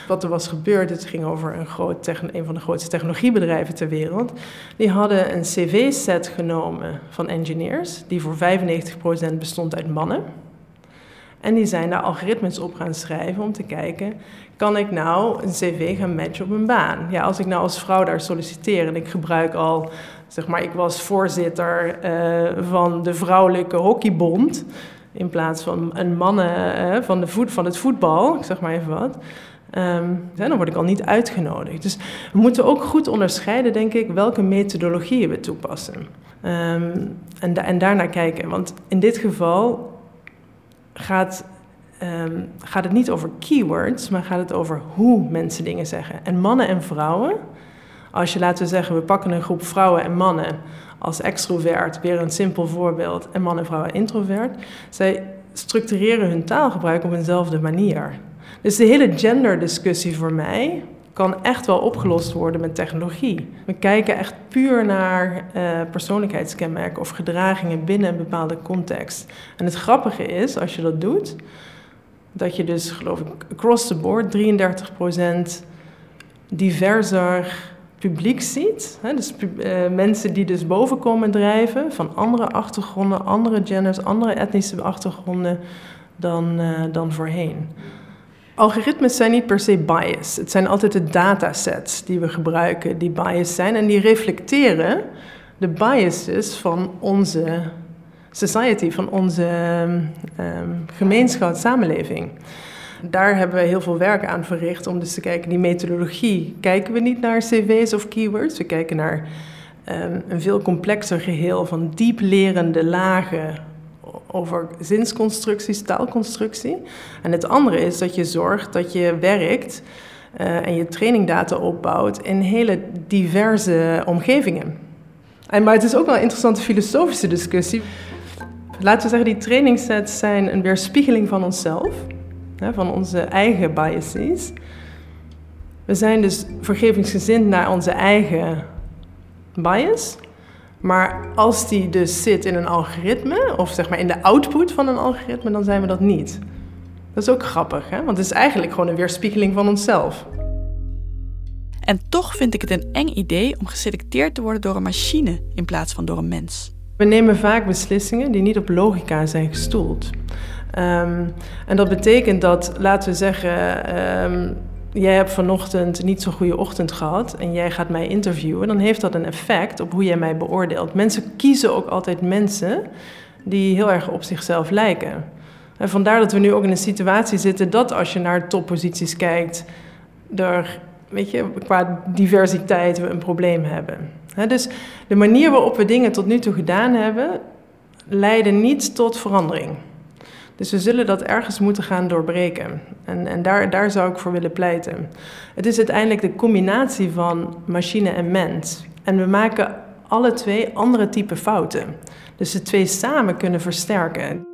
Wat 0.07 0.23
er 0.23 0.29
was 0.29 0.47
gebeurd, 0.47 0.89
het 0.89 1.05
ging 1.05 1.23
over 1.23 1.55
een, 1.55 1.65
groot 1.65 2.07
een 2.07 2.45
van 2.45 2.53
de 2.53 2.59
grootste 2.59 2.89
technologiebedrijven 2.89 3.75
ter 3.75 3.89
wereld. 3.89 4.33
Die 4.75 4.89
hadden 4.89 5.35
een 5.35 5.41
cv-set 5.41 6.27
genomen 6.27 6.99
van 7.09 7.27
engineers, 7.27 8.03
die 8.07 8.21
voor 8.21 8.35
95% 9.33 9.37
bestond 9.39 9.75
uit 9.75 9.87
mannen. 9.89 10.23
En 11.39 11.55
die 11.55 11.65
zijn 11.65 11.89
daar 11.89 12.01
algoritmes 12.01 12.59
op 12.59 12.75
gaan 12.75 12.93
schrijven 12.93 13.43
om 13.43 13.51
te 13.51 13.63
kijken, 13.63 14.13
kan 14.55 14.77
ik 14.77 14.91
nou 14.91 15.43
een 15.43 15.51
cv 15.51 15.97
gaan 15.97 16.15
matchen 16.15 16.45
op 16.45 16.51
een 16.51 16.65
baan? 16.65 17.07
Ja, 17.09 17.21
als 17.21 17.39
ik 17.39 17.45
nou 17.45 17.61
als 17.61 17.79
vrouw 17.79 18.03
daar 18.03 18.21
solliciteer 18.21 18.87
en 18.87 18.95
ik 18.95 19.07
gebruik 19.07 19.53
al, 19.53 19.89
zeg 20.27 20.47
maar, 20.47 20.63
ik 20.63 20.71
was 20.71 21.01
voorzitter 21.01 21.99
uh, 22.05 22.63
van 22.69 23.03
de 23.03 23.13
Vrouwelijke 23.13 23.75
Hockeybond 23.75 24.65
in 25.11 25.29
plaats 25.29 25.63
van 25.63 25.89
een 25.93 26.17
mannen 26.17 26.75
eh, 26.75 27.01
van, 27.01 27.19
de 27.19 27.27
voet, 27.27 27.51
van 27.51 27.65
het 27.65 27.77
voetbal, 27.77 28.35
ik 28.35 28.43
zeg 28.43 28.59
maar 28.59 28.73
even 28.73 28.99
wat. 28.99 29.17
Ehm, 29.69 30.13
dan 30.35 30.55
word 30.55 30.69
ik 30.69 30.75
al 30.75 30.83
niet 30.83 31.03
uitgenodigd. 31.03 31.81
Dus 31.81 31.97
we 32.33 32.39
moeten 32.39 32.65
ook 32.65 32.83
goed 32.83 33.07
onderscheiden, 33.07 33.73
denk 33.73 33.93
ik, 33.93 34.11
welke 34.11 34.41
methodologieën 34.41 35.29
we 35.29 35.39
toepassen. 35.39 36.07
Ehm, 36.41 37.07
en, 37.39 37.53
da 37.53 37.63
en 37.63 38.09
kijken. 38.09 38.49
Want 38.49 38.73
in 38.87 38.99
dit 38.99 39.17
geval 39.17 39.91
gaat, 40.97 41.43
ehm, 41.97 42.41
gaat 42.63 42.83
het 42.83 42.93
niet 42.93 43.09
over 43.09 43.29
keywords, 43.39 44.09
maar 44.09 44.23
gaat 44.23 44.39
het 44.39 44.53
over 44.53 44.81
hoe 44.95 45.29
mensen 45.29 45.63
dingen 45.63 45.85
zeggen. 45.85 46.25
En 46.25 46.39
mannen 46.39 46.67
en 46.67 46.83
vrouwen, 46.83 47.35
als 48.11 48.33
je 48.33 48.39
laten 48.39 48.63
we 48.63 48.69
zeggen, 48.69 48.95
we 48.95 49.01
pakken 49.01 49.31
een 49.31 49.41
groep 49.41 49.63
vrouwen 49.63 50.03
en 50.03 50.15
mannen 50.15 50.59
als 50.97 51.21
extrovert, 51.21 52.01
weer 52.01 52.21
een 52.21 52.29
simpel 52.29 52.67
voorbeeld, 52.67 53.29
en 53.31 53.41
mannen 53.41 53.63
en 53.63 53.69
vrouwen 53.69 53.93
introvert, 53.93 54.55
zij 54.89 55.33
structureren 55.53 56.29
hun 56.29 56.43
taalgebruik 56.43 57.03
op 57.03 57.13
eenzelfde 57.13 57.59
manier. 57.59 58.19
Dus 58.61 58.75
de 58.75 58.85
hele 58.85 59.17
genderdiscussie 59.17 60.17
voor 60.17 60.33
mij 60.33 60.83
kan 61.17 61.43
echt 61.43 61.65
wel 61.65 61.77
opgelost 61.77 62.33
worden 62.33 62.61
met 62.61 62.75
technologie. 62.75 63.47
We 63.65 63.73
kijken 63.73 64.17
echt 64.17 64.33
puur 64.47 64.85
naar 64.85 65.45
uh, 65.55 65.81
persoonlijkheidskenmerken 65.91 67.01
of 67.01 67.09
gedragingen 67.09 67.85
binnen 67.85 68.09
een 68.09 68.17
bepaalde 68.17 68.57
context. 68.61 69.31
En 69.55 69.65
het 69.65 69.73
grappige 69.73 70.23
is, 70.23 70.57
als 70.57 70.75
je 70.75 70.81
dat 70.81 71.01
doet, 71.01 71.35
dat 72.31 72.55
je 72.55 72.63
dus, 72.63 72.91
geloof 72.91 73.19
ik, 73.19 73.27
across 73.51 73.87
the 73.87 73.95
board 73.95 74.37
33% 75.59 75.63
diverser 76.49 77.55
publiek 77.99 78.41
ziet. 78.41 78.99
Hè, 79.01 79.13
dus 79.13 79.33
uh, 79.39 79.87
mensen 79.87 80.33
die 80.33 80.45
dus 80.45 80.67
boven 80.67 80.99
komen 80.99 81.31
drijven, 81.31 81.91
van 81.91 82.15
andere 82.15 82.47
achtergronden, 82.47 83.25
andere 83.25 83.61
genders, 83.63 84.03
andere 84.03 84.31
etnische 84.31 84.81
achtergronden 84.81 85.59
dan, 86.15 86.59
uh, 86.59 86.83
dan 86.91 87.11
voorheen. 87.11 87.67
Algoritmes 88.57 89.15
zijn 89.15 89.31
niet 89.31 89.45
per 89.45 89.59
se 89.59 89.77
bias. 89.77 90.35
Het 90.35 90.51
zijn 90.51 90.67
altijd 90.67 90.91
de 90.91 91.03
datasets 91.03 92.03
die 92.03 92.19
we 92.19 92.29
gebruiken 92.29 92.97
die 92.97 93.09
bias 93.09 93.55
zijn. 93.55 93.75
En 93.75 93.87
die 93.87 93.99
reflecteren 93.99 95.03
de 95.57 95.67
biases 95.67 96.55
van 96.55 96.91
onze 96.99 97.61
society, 98.31 98.91
van 98.91 99.09
onze 99.09 99.47
um, 100.39 100.85
gemeenschap, 100.93 101.55
samenleving. 101.55 102.31
Daar 103.01 103.37
hebben 103.37 103.55
we 103.59 103.67
heel 103.67 103.81
veel 103.81 103.97
werk 103.97 104.25
aan 104.25 104.45
verricht 104.45 104.87
om 104.87 104.99
dus 104.99 105.13
te 105.13 105.21
kijken, 105.21 105.49
die 105.49 105.59
methodologie. 105.59 106.55
Kijken 106.59 106.93
we 106.93 106.99
niet 106.99 107.21
naar 107.21 107.39
cv's 107.39 107.93
of 107.93 108.07
keywords, 108.07 108.57
we 108.57 108.63
kijken 108.63 108.95
naar 108.95 109.27
um, 109.89 110.23
een 110.27 110.41
veel 110.41 110.61
complexer 110.61 111.19
geheel 111.19 111.65
van 111.65 111.91
diep 111.95 112.19
lerende 112.19 112.85
lagen 112.85 113.55
over 114.31 114.67
zinsconstructies, 114.79 115.81
taalconstructie. 115.81 116.77
En 117.21 117.31
het 117.31 117.47
andere 117.47 117.79
is 117.79 117.97
dat 117.97 118.15
je 118.15 118.25
zorgt 118.25 118.73
dat 118.73 118.93
je 118.93 119.17
werkt 119.19 119.81
uh, 120.41 120.67
en 120.67 120.75
je 120.75 120.87
trainingdata 120.87 121.55
opbouwt 121.55 122.17
in 122.17 122.39
hele 122.39 122.79
diverse 123.07 124.03
omgevingen. 124.05 124.77
En, 125.47 125.63
maar 125.63 125.73
het 125.73 125.83
is 125.83 125.95
ook 125.95 126.05
wel 126.05 126.15
een 126.15 126.21
interessante 126.21 126.61
filosofische 126.61 127.27
discussie. 127.27 127.81
Laten 128.79 129.01
we 129.01 129.09
zeggen, 129.09 129.33
die 129.33 129.37
trainingssets 129.37 130.19
zijn 130.19 130.53
een 130.53 130.61
weerspiegeling 130.61 131.27
van 131.27 131.43
onszelf, 131.43 131.93
hè, 132.55 132.73
van 132.73 132.91
onze 132.91 133.19
eigen 133.19 133.73
biases. 133.73 134.51
We 135.85 135.95
zijn 135.95 136.21
dus 136.21 136.45
vergevingsgezind 136.61 137.47
naar 137.47 137.71
onze 137.71 137.91
eigen 137.91 138.65
bias. 139.55 140.17
Maar 140.79 141.27
als 141.35 141.67
die 141.67 141.89
dus 141.89 142.23
zit 142.23 142.45
in 142.45 142.55
een 142.55 142.67
algoritme, 142.67 143.53
of 143.57 143.71
zeg 143.71 143.89
maar 143.89 143.99
in 143.99 144.07
de 144.07 144.23
output 144.23 144.71
van 144.71 144.87
een 144.87 144.97
algoritme, 144.97 145.51
dan 145.51 145.63
zijn 145.63 145.81
we 145.81 145.87
dat 145.87 145.99
niet. 145.99 146.39
Dat 147.13 147.23
is 147.23 147.29
ook 147.29 147.43
grappig, 147.43 147.89
hè? 147.89 148.03
want 148.03 148.17
het 148.17 148.25
is 148.25 148.31
eigenlijk 148.31 148.71
gewoon 148.71 148.87
een 148.87 148.95
weerspiegeling 148.95 149.53
van 149.53 149.67
onszelf. 149.67 150.25
En 151.79 151.99
toch 152.09 152.35
vind 152.35 152.53
ik 152.53 152.61
het 152.61 152.71
een 152.71 152.89
eng 152.91 153.07
idee 153.07 153.59
om 153.59 153.67
geselecteerd 153.67 154.35
te 154.35 154.41
worden 154.41 154.61
door 154.61 154.75
een 154.75 154.83
machine 154.83 155.41
in 155.55 155.65
plaats 155.65 155.93
van 155.93 156.05
door 156.05 156.17
een 156.17 156.27
mens. 156.27 156.75
We 156.97 157.05
nemen 157.05 157.37
vaak 157.37 157.65
beslissingen 157.65 158.31
die 158.31 158.41
niet 158.41 158.57
op 158.57 158.69
logica 158.69 159.25
zijn 159.25 159.47
gestoeld. 159.47 160.09
Um, 160.77 161.33
en 161.67 161.75
dat 161.75 161.89
betekent 161.89 162.41
dat, 162.41 162.73
laten 162.79 163.09
we 163.09 163.15
zeggen, 163.15 163.53
um, 164.31 164.57
jij 164.99 165.13
hebt 165.13 165.31
vanochtend 165.31 166.03
niet 166.03 166.21
zo'n 166.21 166.33
goede 166.33 166.57
ochtend 166.57 166.91
gehad 166.91 167.33
en 167.33 167.53
jij 167.53 167.71
gaat 167.71 167.89
mij 167.89 168.07
interviewen, 168.07 168.67
dan 168.67 168.77
heeft 168.77 169.01
dat 169.01 169.15
een 169.15 169.25
effect 169.25 169.79
op 169.79 169.91
hoe 169.91 170.03
jij 170.03 170.17
mij 170.17 170.37
beoordeelt. 170.37 170.93
Mensen 170.93 171.35
kiezen 171.35 171.75
ook 171.75 171.87
altijd 171.87 172.21
mensen 172.21 172.83
die 173.43 173.75
heel 173.75 173.91
erg 173.91 174.09
op 174.09 174.23
zichzelf 174.23 174.69
lijken. 174.69 175.25
En 175.77 175.89
vandaar 175.89 176.19
dat 176.19 176.31
we 176.31 176.39
nu 176.39 176.53
ook 176.53 176.63
in 176.63 176.69
een 176.69 176.77
situatie 176.77 177.37
zitten 177.37 177.69
dat 177.69 177.93
als 177.93 178.13
je 178.13 178.19
naar 178.19 178.49
topposities 178.49 179.15
kijkt, 179.15 179.65
er, 180.35 180.79
weet 181.09 181.31
je, 181.31 181.45
qua 181.63 182.03
diversiteit 182.05 182.99
we 182.99 183.07
een 183.07 183.17
probleem 183.17 183.63
hebben. 183.63 184.11
dus 184.47 184.67
de 185.07 185.15
manier 185.15 185.51
waarop 185.51 185.77
we 185.77 185.85
dingen 185.85 186.11
tot 186.11 186.25
nu 186.25 186.39
toe 186.39 186.53
gedaan 186.53 186.93
hebben, 186.93 187.39
leiden 188.07 188.61
niet 188.61 188.95
tot 188.95 189.17
verandering. 189.17 189.69
Dus 190.57 190.71
we 190.71 190.79
zullen 190.79 191.05
dat 191.05 191.21
ergens 191.21 191.59
moeten 191.59 191.83
gaan 191.83 192.07
doorbreken. 192.07 192.81
En, 193.05 193.27
en 193.27 193.41
daar, 193.41 193.69
daar 193.69 193.91
zou 193.91 194.11
ik 194.11 194.17
voor 194.17 194.31
willen 194.31 194.51
pleiten. 194.51 195.09
Het 195.55 195.65
is 195.65 195.77
uiteindelijk 195.77 196.21
de 196.21 196.35
combinatie 196.35 197.11
van 197.11 197.63
machine 197.65 198.09
en 198.09 198.31
mens. 198.31 198.85
En 199.03 199.17
we 199.17 199.25
maken 199.25 199.75
alle 200.07 200.33
twee 200.33 200.69
andere 200.73 201.09
type 201.09 201.35
fouten. 201.35 201.95
Dus 202.35 202.51
de 202.51 202.61
twee 202.61 202.85
samen 202.85 203.37
kunnen 203.37 203.61
versterken. 203.61 204.47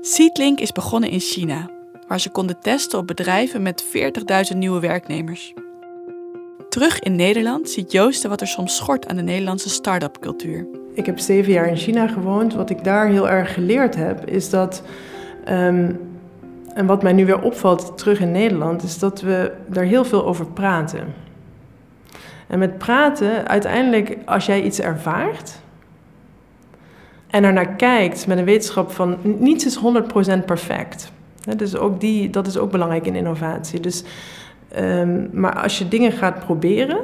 Seedlink 0.00 0.60
is 0.60 0.72
begonnen 0.72 1.10
in 1.10 1.20
China, 1.20 1.70
waar 2.08 2.20
ze 2.20 2.30
konden 2.30 2.60
testen 2.60 2.98
op 2.98 3.06
bedrijven 3.06 3.62
met 3.62 3.84
40.000 4.52 4.56
nieuwe 4.56 4.80
werknemers. 4.80 5.54
Terug 6.68 7.00
in 7.00 7.16
Nederland 7.16 7.70
ziet 7.70 7.92
Joosten 7.92 8.30
wat 8.30 8.40
er 8.40 8.46
soms 8.46 8.76
schort 8.76 9.06
aan 9.06 9.16
de 9.16 9.22
Nederlandse 9.22 9.68
start-up 9.68 10.18
cultuur. 10.20 10.66
Ik 11.00 11.06
heb 11.06 11.18
zeven 11.18 11.52
jaar 11.52 11.68
in 11.68 11.76
China 11.76 12.06
gewoond. 12.06 12.54
Wat 12.54 12.70
ik 12.70 12.84
daar 12.84 13.06
heel 13.06 13.28
erg 13.28 13.54
geleerd 13.54 13.96
heb, 13.96 14.26
is 14.26 14.50
dat. 14.50 14.82
Um, 15.48 16.00
en 16.74 16.86
wat 16.86 17.02
mij 17.02 17.12
nu 17.12 17.26
weer 17.26 17.42
opvalt 17.42 17.98
terug 17.98 18.20
in 18.20 18.30
Nederland, 18.30 18.82
is 18.82 18.98
dat 18.98 19.20
we 19.20 19.52
daar 19.66 19.84
heel 19.84 20.04
veel 20.04 20.26
over 20.26 20.46
praten. 20.46 21.14
En 22.46 22.58
met 22.58 22.78
praten, 22.78 23.48
uiteindelijk, 23.48 24.18
als 24.24 24.46
jij 24.46 24.62
iets 24.62 24.80
ervaart 24.80 25.60
en 27.26 27.44
er 27.44 27.52
naar 27.52 27.74
kijkt 27.74 28.26
met 28.26 28.38
een 28.38 28.44
wetenschap 28.44 28.90
van 28.90 29.16
niets 29.22 29.66
is 29.66 29.80
100% 30.40 30.44
perfect. 30.46 31.12
dus 31.56 31.76
ook 31.76 32.00
die, 32.00 32.30
dat 32.30 32.46
is 32.46 32.58
ook 32.58 32.70
belangrijk 32.70 33.06
in 33.06 33.14
innovatie. 33.14 33.80
Dus, 33.80 34.04
um, 34.78 35.30
maar 35.32 35.62
als 35.62 35.78
je 35.78 35.88
dingen 35.88 36.12
gaat 36.12 36.38
proberen 36.38 36.98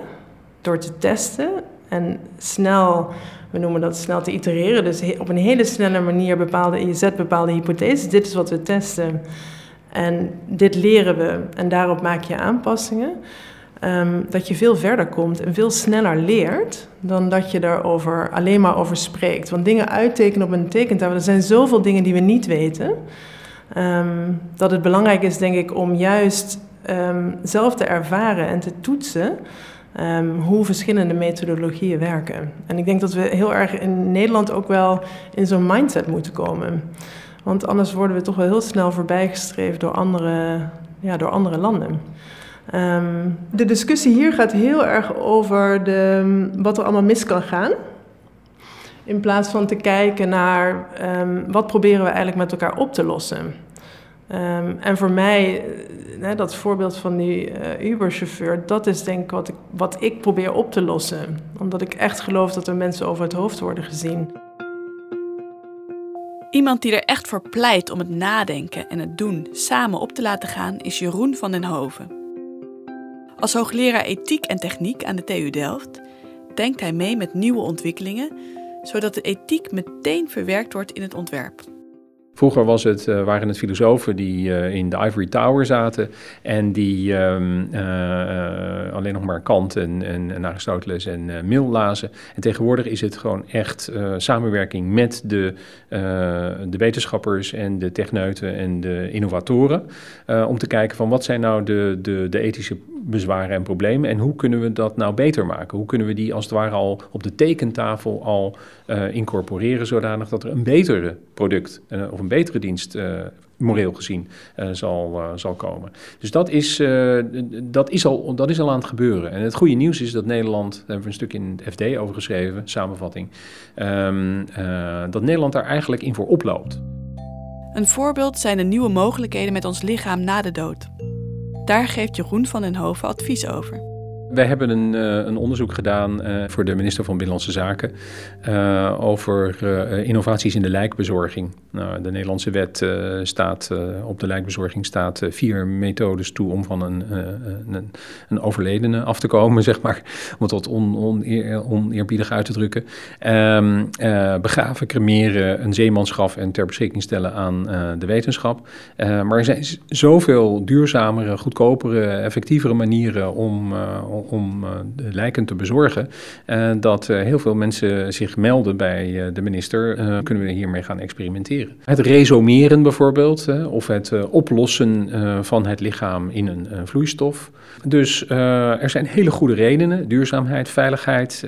door 0.60 0.78
te 0.78 0.98
testen 0.98 1.50
en 1.88 2.20
snel 2.38 3.08
we 3.56 3.62
noemen 3.62 3.80
dat 3.80 3.96
snel 3.96 4.22
te 4.22 4.32
itereren. 4.32 4.84
Dus 4.84 5.02
op 5.18 5.28
een 5.28 5.36
hele 5.36 5.64
snelle 5.64 6.00
manier 6.00 6.36
bepaalde, 6.36 6.86
je 6.86 6.94
zet 6.94 7.16
bepaalde 7.16 7.52
hypotheses. 7.52 8.08
Dit 8.08 8.26
is 8.26 8.34
wat 8.34 8.50
we 8.50 8.62
testen. 8.62 9.20
En 9.92 10.30
dit 10.46 10.74
leren 10.74 11.16
we. 11.16 11.40
En 11.56 11.68
daarop 11.68 12.02
maak 12.02 12.22
je 12.24 12.36
aanpassingen. 12.36 13.12
Um, 13.84 14.26
dat 14.30 14.48
je 14.48 14.54
veel 14.54 14.76
verder 14.76 15.06
komt 15.06 15.40
en 15.40 15.54
veel 15.54 15.70
sneller 15.70 16.16
leert 16.16 16.88
dan 17.00 17.28
dat 17.28 17.50
je 17.50 17.60
daarover 17.60 18.30
alleen 18.30 18.60
maar 18.60 18.76
over 18.76 18.96
spreekt. 18.96 19.50
Want 19.50 19.64
dingen 19.64 19.88
uittekenen 19.88 20.46
op 20.46 20.52
een 20.52 20.68
tekentafel, 20.68 21.14
er 21.14 21.20
zijn 21.20 21.42
zoveel 21.42 21.82
dingen 21.82 22.02
die 22.02 22.12
we 22.12 22.20
niet 22.20 22.46
weten. 22.46 22.94
Um, 23.76 24.40
dat 24.56 24.70
het 24.70 24.82
belangrijk 24.82 25.22
is, 25.22 25.38
denk 25.38 25.54
ik, 25.54 25.74
om 25.74 25.94
juist 25.94 26.58
um, 26.90 27.34
zelf 27.42 27.74
te 27.74 27.84
ervaren 27.84 28.46
en 28.46 28.60
te 28.60 28.72
toetsen 28.80 29.38
um, 30.00 30.40
hoe 30.40 30.64
verschillende 30.64 31.14
methodologieën 31.14 31.98
werken. 31.98 32.52
En 32.66 32.78
ik 32.78 32.84
denk 32.84 33.00
dat 33.00 33.12
we 33.12 33.20
heel 33.20 33.54
erg 33.54 33.78
in 33.78 34.12
Nederland 34.12 34.50
ook 34.50 34.68
wel 34.68 35.02
in 35.34 35.46
zo'n 35.46 35.66
mindset 35.66 36.06
moeten 36.06 36.32
komen. 36.32 36.82
Want 37.42 37.66
anders 37.66 37.92
worden 37.92 38.16
we 38.16 38.22
toch 38.22 38.36
wel 38.36 38.46
heel 38.46 38.60
snel 38.60 38.92
voorbijgestreefd 38.92 39.80
door 39.80 39.90
andere, 39.90 40.58
ja, 41.00 41.16
door 41.16 41.28
andere 41.28 41.58
landen. 41.58 42.00
Um, 42.74 43.38
de 43.50 43.64
discussie 43.64 44.14
hier 44.14 44.32
gaat 44.32 44.52
heel 44.52 44.86
erg 44.86 45.16
over 45.16 45.84
de, 45.84 46.50
wat 46.56 46.78
er 46.78 46.84
allemaal 46.84 47.02
mis 47.02 47.24
kan 47.24 47.42
gaan. 47.42 47.72
In 49.04 49.20
plaats 49.20 49.48
van 49.48 49.66
te 49.66 49.74
kijken 49.74 50.28
naar 50.28 50.86
um, 51.20 51.44
wat 51.52 51.66
proberen 51.66 52.00
we 52.00 52.08
eigenlijk 52.08 52.36
met 52.36 52.52
elkaar 52.52 52.76
op 52.76 52.92
te 52.92 53.04
lossen. 53.04 53.54
Um, 54.32 54.78
en 54.78 54.96
voor 54.96 55.10
mij, 55.10 55.64
uh, 56.20 56.36
dat 56.36 56.54
voorbeeld 56.54 56.96
van 56.96 57.16
die 57.16 57.50
uh, 57.50 57.90
Uber-chauffeur, 57.90 58.66
dat 58.66 58.86
is 58.86 59.02
denk 59.02 59.24
ik 59.24 59.30
wat, 59.30 59.48
ik 59.48 59.54
wat 59.70 59.96
ik 60.02 60.20
probeer 60.20 60.52
op 60.52 60.72
te 60.72 60.82
lossen. 60.82 61.38
Omdat 61.58 61.82
ik 61.82 61.94
echt 61.94 62.20
geloof 62.20 62.52
dat 62.52 62.68
er 62.68 62.74
mensen 62.74 63.06
over 63.06 63.24
het 63.24 63.32
hoofd 63.32 63.58
worden 63.58 63.84
gezien. 63.84 64.30
Iemand 66.50 66.82
die 66.82 66.92
er 66.92 67.04
echt 67.04 67.28
voor 67.28 67.40
pleit 67.40 67.90
om 67.90 67.98
het 67.98 68.08
nadenken 68.08 68.88
en 68.88 68.98
het 68.98 69.18
doen 69.18 69.48
samen 69.52 70.00
op 70.00 70.12
te 70.12 70.22
laten 70.22 70.48
gaan, 70.48 70.78
is 70.78 70.98
Jeroen 70.98 71.34
van 71.34 71.50
den 71.50 71.64
Hoven. 71.64 72.10
Als 73.38 73.54
hoogleraar 73.54 74.04
ethiek 74.04 74.44
en 74.44 74.56
techniek 74.56 75.04
aan 75.04 75.16
de 75.16 75.24
TU 75.24 75.50
Delft 75.50 76.00
denkt 76.54 76.80
hij 76.80 76.92
mee 76.92 77.16
met 77.16 77.34
nieuwe 77.34 77.60
ontwikkelingen, 77.60 78.30
zodat 78.82 79.14
de 79.14 79.20
ethiek 79.20 79.70
meteen 79.70 80.28
verwerkt 80.28 80.72
wordt 80.72 80.92
in 80.92 81.02
het 81.02 81.14
ontwerp. 81.14 81.75
Vroeger 82.36 82.64
was 82.64 82.84
het, 82.84 83.06
uh, 83.06 83.24
waren 83.24 83.48
het 83.48 83.58
filosofen 83.58 84.16
die 84.16 84.48
uh, 84.48 84.74
in 84.74 84.88
de 84.88 84.96
Ivory 84.96 85.26
Tower 85.26 85.66
zaten 85.66 86.10
en 86.42 86.72
die 86.72 87.14
um, 87.14 87.68
uh, 87.72 88.92
alleen 88.92 89.12
nog 89.12 89.24
maar 89.24 89.40
Kant 89.40 89.76
en, 89.76 90.02
en, 90.02 90.30
en 90.34 90.46
Aristoteles 90.46 91.06
en 91.06 91.30
Mill 91.44 91.62
lazen. 91.62 92.10
En 92.34 92.40
tegenwoordig 92.40 92.86
is 92.86 93.00
het 93.00 93.16
gewoon 93.16 93.48
echt 93.48 93.92
samenwerking 94.16 94.92
met 94.92 95.22
de, 95.24 95.54
de 96.68 96.76
wetenschappers 96.78 97.52
en 97.52 97.78
de 97.78 97.92
techneuten 97.92 98.56
en 98.56 98.80
de 98.80 99.10
innovatoren. 99.10 99.86
om 100.46 100.58
te 100.58 100.66
kijken 100.66 100.96
van 100.96 101.08
wat 101.08 101.24
zijn 101.24 101.40
nou 101.40 101.62
de, 101.62 101.98
de, 102.02 102.26
de 102.28 102.38
ethische 102.38 102.76
bezwaren 103.08 103.56
en 103.56 103.62
problemen 103.62 104.10
en 104.10 104.18
hoe 104.18 104.36
kunnen 104.36 104.60
we 104.60 104.72
dat 104.72 104.96
nou 104.96 105.14
beter 105.14 105.46
maken? 105.46 105.78
Hoe 105.78 105.86
kunnen 105.86 106.06
we 106.06 106.12
die 106.12 106.34
als 106.34 106.44
het 106.44 106.54
ware 106.54 106.74
al 106.74 107.00
op 107.10 107.22
de 107.22 107.34
tekentafel 107.34 108.24
al 108.24 108.56
incorporeren 109.12 109.86
zodanig 109.86 110.28
dat 110.28 110.44
er 110.44 110.50
een 110.50 110.62
betere 110.62 111.16
product 111.34 111.80
of 112.10 112.20
een 112.20 112.28
betere 112.28 112.58
dienst 112.58 112.94
uh, 112.94 113.20
moreel 113.56 113.92
gezien 113.92 114.28
zal, 114.72 115.22
zal 115.34 115.54
komen. 115.54 115.92
Dus 116.18 116.30
dat 116.30 116.50
is, 116.50 116.82
dat, 117.62 117.90
is 117.90 118.06
al, 118.06 118.34
dat 118.34 118.50
is 118.50 118.60
al 118.60 118.70
aan 118.70 118.78
het 118.78 118.88
gebeuren. 118.88 119.30
En 119.30 119.40
het 119.40 119.54
goede 119.54 119.74
nieuws 119.74 120.00
is 120.00 120.12
dat 120.12 120.24
Nederland, 120.24 120.72
daar 120.72 120.80
hebben 120.86 121.00
we 121.00 121.08
een 121.08 121.14
stuk 121.14 121.32
in 121.32 121.60
het 121.62 121.72
FD 121.72 121.96
over 121.96 122.14
geschreven, 122.14 122.62
samenvatting, 122.64 123.28
um, 123.76 124.46
dat 125.10 125.22
Nederland 125.22 125.52
daar 125.52 125.64
eigenlijk 125.64 126.02
in 126.02 126.14
voor 126.14 126.26
oploopt. 126.26 126.80
Een 127.76 127.86
voorbeeld 127.86 128.38
zijn 128.38 128.56
de 128.56 128.62
nieuwe 128.62 128.88
mogelijkheden 128.88 129.52
met 129.52 129.64
ons 129.64 129.82
lichaam 129.82 130.20
na 130.20 130.42
de 130.42 130.52
dood. 130.52 130.88
Daar 131.66 131.88
geeft 131.88 132.16
Jeroen 132.16 132.46
van 132.46 132.62
den 132.62 132.76
Hoven 132.76 133.08
advies 133.08 133.46
over. 133.46 133.95
Wij 134.30 134.46
hebben 134.46 134.70
een, 134.70 134.92
uh, 134.92 135.26
een 135.26 135.36
onderzoek 135.36 135.72
gedaan 135.72 136.26
uh, 136.26 136.44
voor 136.48 136.64
de 136.64 136.74
minister 136.74 137.04
van 137.04 137.16
Binnenlandse 137.16 137.52
Zaken 137.52 137.92
uh, 138.48 138.96
over 139.00 139.62
innovaties 140.04 140.54
in 140.54 140.62
de 140.62 140.70
lijkbezorging. 140.70 141.50
Nou, 141.70 142.02
de 142.02 142.10
Nederlandse 142.10 142.50
wet 142.50 142.86
staat 143.22 143.70
op 144.04 144.20
de 144.20 144.26
lijkbezorging 144.26 144.86
staat 144.86 145.22
vier 145.28 145.66
methodes 145.66 146.32
toe 146.32 146.52
om 146.52 146.64
van 146.64 146.82
een, 146.82 147.04
een, 147.70 147.90
een, 148.28 148.40
overledene 148.40 149.02
af 149.02 149.20
te 149.20 149.26
komen, 149.26 149.62
zeg 149.70 149.80
maar, 149.80 150.02
om 150.32 150.38
het 150.38 150.50
wat 150.50 150.68
on, 150.68 150.96
oneer, 150.98 151.70
oneerbiedig 151.70 152.30
uit 152.30 152.44
te 152.44 152.52
drukken. 152.52 152.84
Um, 153.26 153.90
begraven, 154.42 154.86
cremeren, 154.86 155.64
een 155.64 155.74
zeemanschap 155.74 156.36
en 156.36 156.50
ter 156.50 156.66
beschikking 156.66 157.02
stellen 157.02 157.32
aan 157.32 157.62
de 157.98 158.06
wetenschap. 158.06 158.68
maar 158.96 159.38
er 159.38 159.44
zijn 159.44 159.64
zoveel 159.86 160.64
duurzamere, 160.64 161.38
goedkopere, 161.38 162.06
effectievere 162.06 162.74
manieren 162.74 163.34
om 163.34 163.74
om 164.20 164.64
uh, 164.64 164.70
de 164.96 165.12
lijken 165.12 165.44
te 165.44 165.54
bezorgen. 165.54 166.08
Uh, 166.46 166.70
dat 166.80 167.08
uh, 167.08 167.20
heel 167.20 167.38
veel 167.38 167.54
mensen 167.54 168.12
zich 168.12 168.36
melden 168.36 168.76
bij 168.76 169.30
de 169.32 169.42
minister. 169.42 169.94
kunnen 170.22 170.44
we 170.44 170.50
hiermee 170.50 170.82
gaan 170.82 171.00
experimenteren. 171.00 171.76
Het 171.84 171.98
resomeren 171.98 172.82
bijvoorbeeld, 172.82 173.46
of 173.68 173.86
het 173.86 174.28
oplossen 174.30 175.08
van 175.44 175.66
het 175.66 175.80
lichaam 175.80 176.30
in 176.30 176.46
een 176.46 176.86
vloeistof. 176.86 177.50
Dus 177.84 178.28
er 178.28 178.90
zijn 178.90 179.06
hele 179.06 179.30
goede 179.30 179.54
redenen. 179.54 180.08
Duurzaamheid, 180.08 180.68
veiligheid 180.68 181.44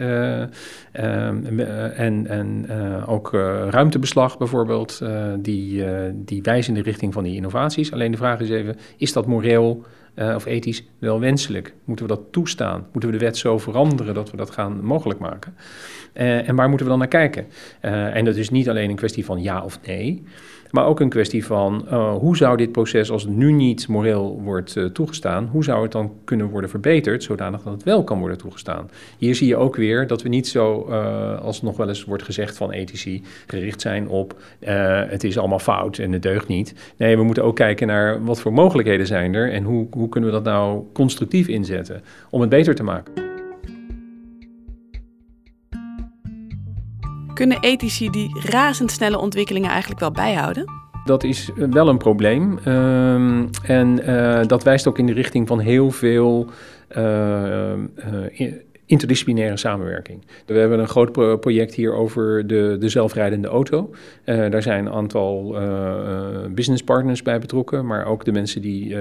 en, 0.92 2.26
en 2.28 2.66
ook 3.06 3.30
ruimtebeslag 3.70 4.38
bijvoorbeeld. 4.38 5.02
die, 5.38 5.84
die 6.14 6.42
wijzen 6.42 6.76
in 6.76 6.82
de 6.82 6.90
richting 6.90 7.12
van 7.12 7.24
die 7.24 7.34
innovaties. 7.34 7.92
Alleen 7.92 8.10
de 8.10 8.16
vraag 8.16 8.40
is 8.40 8.50
even, 8.50 8.76
is 8.96 9.12
dat 9.12 9.26
moreel 9.26 9.84
uh, 10.18 10.34
of 10.34 10.46
ethisch 10.46 10.84
wel 10.98 11.20
wenselijk? 11.20 11.74
Moeten 11.84 12.06
we 12.06 12.14
dat 12.14 12.32
toestaan? 12.32 12.86
Moeten 12.92 13.10
we 13.10 13.18
de 13.18 13.24
wet 13.24 13.36
zo 13.36 13.58
veranderen 13.58 14.14
dat 14.14 14.30
we 14.30 14.36
dat 14.36 14.50
gaan 14.50 14.84
mogelijk 14.84 15.20
maken? 15.20 15.54
Uh, 16.14 16.48
en 16.48 16.56
waar 16.56 16.68
moeten 16.68 16.86
we 16.86 16.92
dan 16.92 17.00
naar 17.00 17.08
kijken? 17.08 17.46
Uh, 17.82 18.16
en 18.16 18.24
dat 18.24 18.36
is 18.36 18.50
niet 18.50 18.68
alleen 18.68 18.90
een 18.90 18.96
kwestie 18.96 19.24
van 19.24 19.42
ja 19.42 19.62
of 19.62 19.78
nee. 19.86 20.24
Maar 20.70 20.86
ook 20.86 21.00
een 21.00 21.08
kwestie 21.08 21.44
van 21.44 21.86
uh, 21.90 22.14
hoe 22.14 22.36
zou 22.36 22.56
dit 22.56 22.72
proces, 22.72 23.10
als 23.10 23.22
het 23.22 23.36
nu 23.36 23.52
niet 23.52 23.88
moreel 23.88 24.40
wordt 24.42 24.76
uh, 24.76 24.84
toegestaan, 24.84 25.48
hoe 25.52 25.64
zou 25.64 25.82
het 25.82 25.92
dan 25.92 26.12
kunnen 26.24 26.48
worden 26.48 26.70
verbeterd, 26.70 27.22
zodanig 27.22 27.62
dat 27.62 27.72
het 27.72 27.82
wel 27.82 28.04
kan 28.04 28.18
worden 28.18 28.38
toegestaan? 28.38 28.90
Hier 29.18 29.34
zie 29.34 29.48
je 29.48 29.56
ook 29.56 29.76
weer 29.76 30.06
dat 30.06 30.22
we 30.22 30.28
niet 30.28 30.48
zo, 30.48 30.86
uh, 30.88 31.40
als 31.40 31.62
nog 31.62 31.76
wel 31.76 31.88
eens 31.88 32.04
wordt 32.04 32.22
gezegd 32.22 32.56
van 32.56 32.70
ethici, 32.70 33.22
gericht 33.46 33.80
zijn 33.80 34.08
op 34.08 34.36
het 34.58 35.24
is 35.24 35.38
allemaal 35.38 35.58
fout 35.58 35.98
en 35.98 36.12
het 36.12 36.22
deugt 36.22 36.48
niet. 36.48 36.74
Nee, 36.96 37.16
we 37.16 37.22
moeten 37.22 37.44
ook 37.44 37.56
kijken 37.56 37.86
naar 37.86 38.24
wat 38.24 38.40
voor 38.40 38.52
mogelijkheden 38.52 39.06
zijn 39.06 39.34
er 39.34 39.52
en 39.52 39.64
hoe, 39.64 39.86
hoe 39.90 40.08
kunnen 40.08 40.30
we 40.30 40.36
dat 40.36 40.44
nou 40.44 40.82
constructief 40.92 41.48
inzetten 41.48 42.02
om 42.30 42.40
het 42.40 42.50
beter 42.50 42.74
te 42.74 42.82
maken. 42.82 43.27
Kunnen 47.38 47.60
ethici 47.60 48.10
die 48.10 48.40
razendsnelle 48.40 49.18
ontwikkelingen 49.18 49.70
eigenlijk 49.70 50.00
wel 50.00 50.10
bijhouden? 50.10 50.64
Dat 51.04 51.24
is 51.24 51.50
wel 51.54 51.88
een 51.88 51.98
probleem. 51.98 52.58
Uh, 52.64 53.14
en 53.62 54.10
uh, 54.10 54.40
dat 54.46 54.62
wijst 54.62 54.86
ook 54.86 54.98
in 54.98 55.06
de 55.06 55.12
richting 55.12 55.48
van 55.48 55.58
heel 55.58 55.90
veel 55.90 56.50
uh, 56.96 57.72
interdisciplinaire 58.88 59.56
samenwerking. 59.56 60.24
We 60.46 60.58
hebben 60.58 60.78
een 60.78 60.88
groot 60.88 61.40
project 61.40 61.74
hier 61.74 61.92
over 61.92 62.46
de, 62.46 62.76
de 62.80 62.88
zelfrijdende 62.88 63.48
auto. 63.48 63.90
Uh, 64.24 64.50
daar 64.50 64.62
zijn 64.62 64.86
een 64.86 64.92
aantal 64.92 65.62
uh, 65.62 66.46
business 66.50 66.82
partners 66.82 67.22
bij 67.22 67.38
betrokken, 67.38 67.86
maar 67.86 68.06
ook 68.06 68.24
de 68.24 68.32
mensen 68.32 68.62
die 68.62 68.96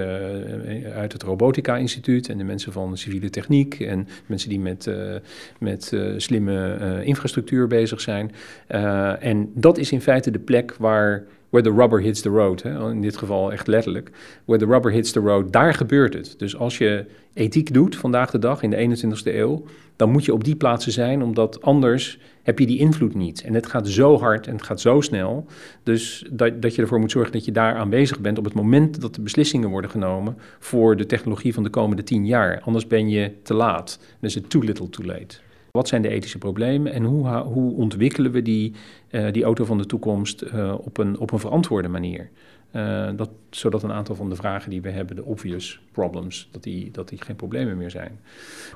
uit 0.95 1.13
het 1.13 1.23
Robotica 1.23 1.77
Instituut 1.77 2.29
en 2.29 2.37
de 2.37 2.43
mensen 2.43 2.71
van 2.71 2.97
civiele 2.97 3.29
techniek 3.29 3.79
en 3.79 4.07
mensen 4.25 4.49
die 4.49 4.59
met, 4.59 4.89
met 5.59 5.93
slimme 6.17 6.77
infrastructuur 7.03 7.67
bezig 7.67 8.01
zijn. 8.01 8.31
en 9.19 9.51
dat 9.53 9.77
is 9.77 9.91
in 9.91 10.01
feite 10.01 10.31
de 10.31 10.39
plek 10.39 10.75
waar 10.79 11.25
where 11.49 11.69
the 11.69 11.75
rubber 11.75 12.01
hits 12.01 12.21
the 12.21 12.29
road. 12.29 12.63
Hè? 12.63 12.89
In 12.89 13.01
dit 13.01 13.17
geval 13.17 13.51
echt 13.51 13.67
letterlijk. 13.67 14.11
Where 14.45 14.65
the 14.65 14.71
rubber 14.71 14.91
hits 14.91 15.11
the 15.11 15.19
road, 15.19 15.53
daar 15.53 15.73
gebeurt 15.73 16.13
het. 16.13 16.35
Dus 16.37 16.57
als 16.57 16.77
je 16.77 17.05
ethiek 17.33 17.73
doet 17.73 17.95
vandaag 17.95 18.31
de 18.31 18.39
dag 18.39 18.61
in 18.61 18.69
de 18.69 19.05
21ste 19.05 19.35
eeuw, 19.35 19.63
dan 19.95 20.11
moet 20.11 20.25
je 20.25 20.33
op 20.33 20.43
die 20.43 20.55
plaatsen 20.55 20.91
zijn, 20.91 21.23
omdat 21.23 21.61
anders 21.61 22.19
heb 22.43 22.59
je 22.59 22.65
die 22.65 22.79
invloed 22.79 23.15
niet. 23.15 23.41
En 23.41 23.53
het 23.53 23.67
gaat 23.67 23.87
zo 23.87 24.19
hard 24.19 24.47
en 24.47 24.53
het 24.53 24.63
gaat 24.63 24.81
zo 24.81 25.01
snel, 25.01 25.45
dus 25.83 26.25
dat, 26.31 26.61
dat 26.61 26.75
je 26.75 26.81
ervoor 26.81 26.99
moet 26.99 27.11
zorgen 27.11 27.31
dat 27.31 27.45
je 27.45 27.51
daar 27.51 27.75
aanwezig 27.75 28.19
bent 28.19 28.37
op 28.37 28.45
het 28.45 28.53
moment 28.53 29.01
dat 29.01 29.15
de 29.15 29.21
beslissingen 29.21 29.69
worden 29.69 29.89
genomen 29.89 30.37
voor 30.59 30.95
de 30.95 31.05
technologie 31.05 31.53
van 31.53 31.63
de 31.63 31.69
komende 31.69 32.03
tien 32.03 32.25
jaar. 32.25 32.61
Anders 32.61 32.87
ben 32.87 33.09
je 33.09 33.31
te 33.43 33.53
laat. 33.53 33.99
Dan 33.99 34.29
is 34.29 34.35
het 34.35 34.49
too 34.49 34.61
little 34.61 34.89
too 34.89 35.05
late. 35.05 35.46
Wat 35.77 35.87
zijn 35.87 36.01
de 36.01 36.09
ethische 36.09 36.37
problemen 36.37 36.93
en 36.93 37.03
hoe, 37.03 37.27
hoe 37.27 37.73
ontwikkelen 37.73 38.31
we 38.31 38.41
die, 38.41 38.73
uh, 39.11 39.31
die 39.31 39.43
auto 39.43 39.65
van 39.65 39.77
de 39.77 39.85
toekomst 39.85 40.41
uh, 40.41 40.73
op, 40.79 40.97
een, 40.97 41.19
op 41.19 41.31
een 41.31 41.39
verantwoorde 41.39 41.87
manier? 41.87 42.29
Uh, 42.75 43.09
dat, 43.15 43.29
zodat 43.49 43.83
een 43.83 43.91
aantal 43.91 44.15
van 44.15 44.29
de 44.29 44.35
vragen 44.35 44.69
die 44.69 44.81
we 44.81 44.89
hebben, 44.89 45.15
de 45.15 45.23
obvious 45.23 45.79
problems, 45.91 46.49
dat 46.51 46.63
die, 46.63 46.91
dat 46.91 47.09
die 47.09 47.21
geen 47.21 47.35
problemen 47.35 47.77
meer 47.77 47.89
zijn. 47.89 48.19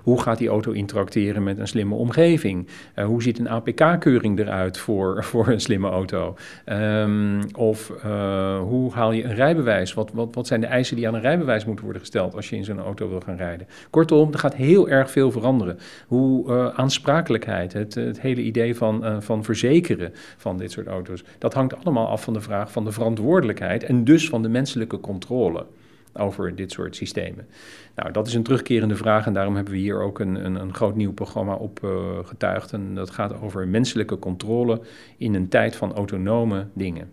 Hoe 0.04 0.22
gaat 0.22 0.38
die 0.38 0.48
auto 0.48 0.72
interacteren 0.72 1.44
met 1.44 1.58
een 1.58 1.68
slimme 1.68 1.96
omgeving? 1.96 2.68
Uh, 2.96 3.06
hoe 3.06 3.24
ziet 3.24 3.40
een 3.40 3.50
APK-keuring 3.50 4.40
eruit 4.40 4.78
voor, 4.78 5.24
voor 5.30 5.48
een 5.48 5.62
slimme 5.62 5.90
auto? 5.90 6.36
Um, 6.66 7.40
of 7.56 7.94
uh, 8.06 8.60
hoe 8.60 8.92
haal 8.92 9.12
je 9.12 9.24
een 9.24 9.36
rijbewijs? 9.36 9.94
Wat, 9.94 10.12
wat, 10.14 10.36
wat 10.36 10.48
zijn 10.48 10.62
de 10.62 10.68
eisen 10.68 10.96
die 10.96 11.08
aan 11.08 11.14
een 11.14 11.22
rijbewijs 11.22 11.66
moeten 11.66 11.84
worden 11.84 12.02
gesteld 12.02 12.36
als 12.36 12.50
je 12.50 12.56
in 12.56 12.64
zo'n 12.64 12.80
auto 12.80 13.10
wil 13.10 13.22
gaan 13.22 13.38
rijden? 13.38 13.68
Kortom, 13.90 14.32
er 14.32 14.40
gaat 14.40 14.56
heel 14.56 14.90
erg 14.90 15.12
veel 15.12 15.32
veranderen. 15.32 15.80
Hoe 16.08 16.74
aansprakelijkheid, 16.76 17.74
het, 17.74 17.96
het 17.96 18.22
hele 18.22 18.42
idee 18.42 18.76
van, 18.76 19.24
van 19.24 19.44
verzekeren 19.44 20.14
van 20.38 20.58
dit 20.58 20.72
soort 20.72 20.88
auto's, 20.88 21.24
dat 21.38 21.54
hangt 21.54 21.76
allemaal 21.76 22.08
af 22.08 22.24
van 22.24 22.34
de 22.34 22.42
vraag 22.42 22.72
van 22.72 22.86
de 22.86 22.92
verantwoordelijkheid 22.92 23.84
en 23.84 24.04
dus 24.04 24.30
van 24.30 24.42
de 24.42 24.50
menselijke 24.72 25.00
controle 25.00 25.66
over 26.14 26.56
dit 26.56 26.72
soort 26.72 26.96
systemen. 26.96 27.48
Nou, 27.96 28.12
dat 28.12 28.28
is 28.28 28.34
een 28.34 28.44
terugkerende 28.44 28.96
vraag 28.96 29.26
en 29.26 29.34
daarom 29.34 29.56
hebben 29.56 29.74
we 29.74 29.80
hier 29.80 30.02
ook 30.02 30.20
een, 30.20 30.46
een, 30.46 30.56
een 30.56 30.74
groot 30.74 30.96
nieuw 30.96 31.14
programma 31.14 31.54
op 31.54 31.80
uh, 31.84 31.92
getuigd. 32.24 32.74
En 32.74 32.96
dat 32.96 33.10
gaat 33.10 33.42
over 33.42 33.68
menselijke 33.68 34.20
controle 34.20 34.82
in 35.18 35.34
een 35.34 35.48
tijd 35.48 35.76
van 35.76 35.94
autonome 35.94 36.68
dingen. 36.74 37.10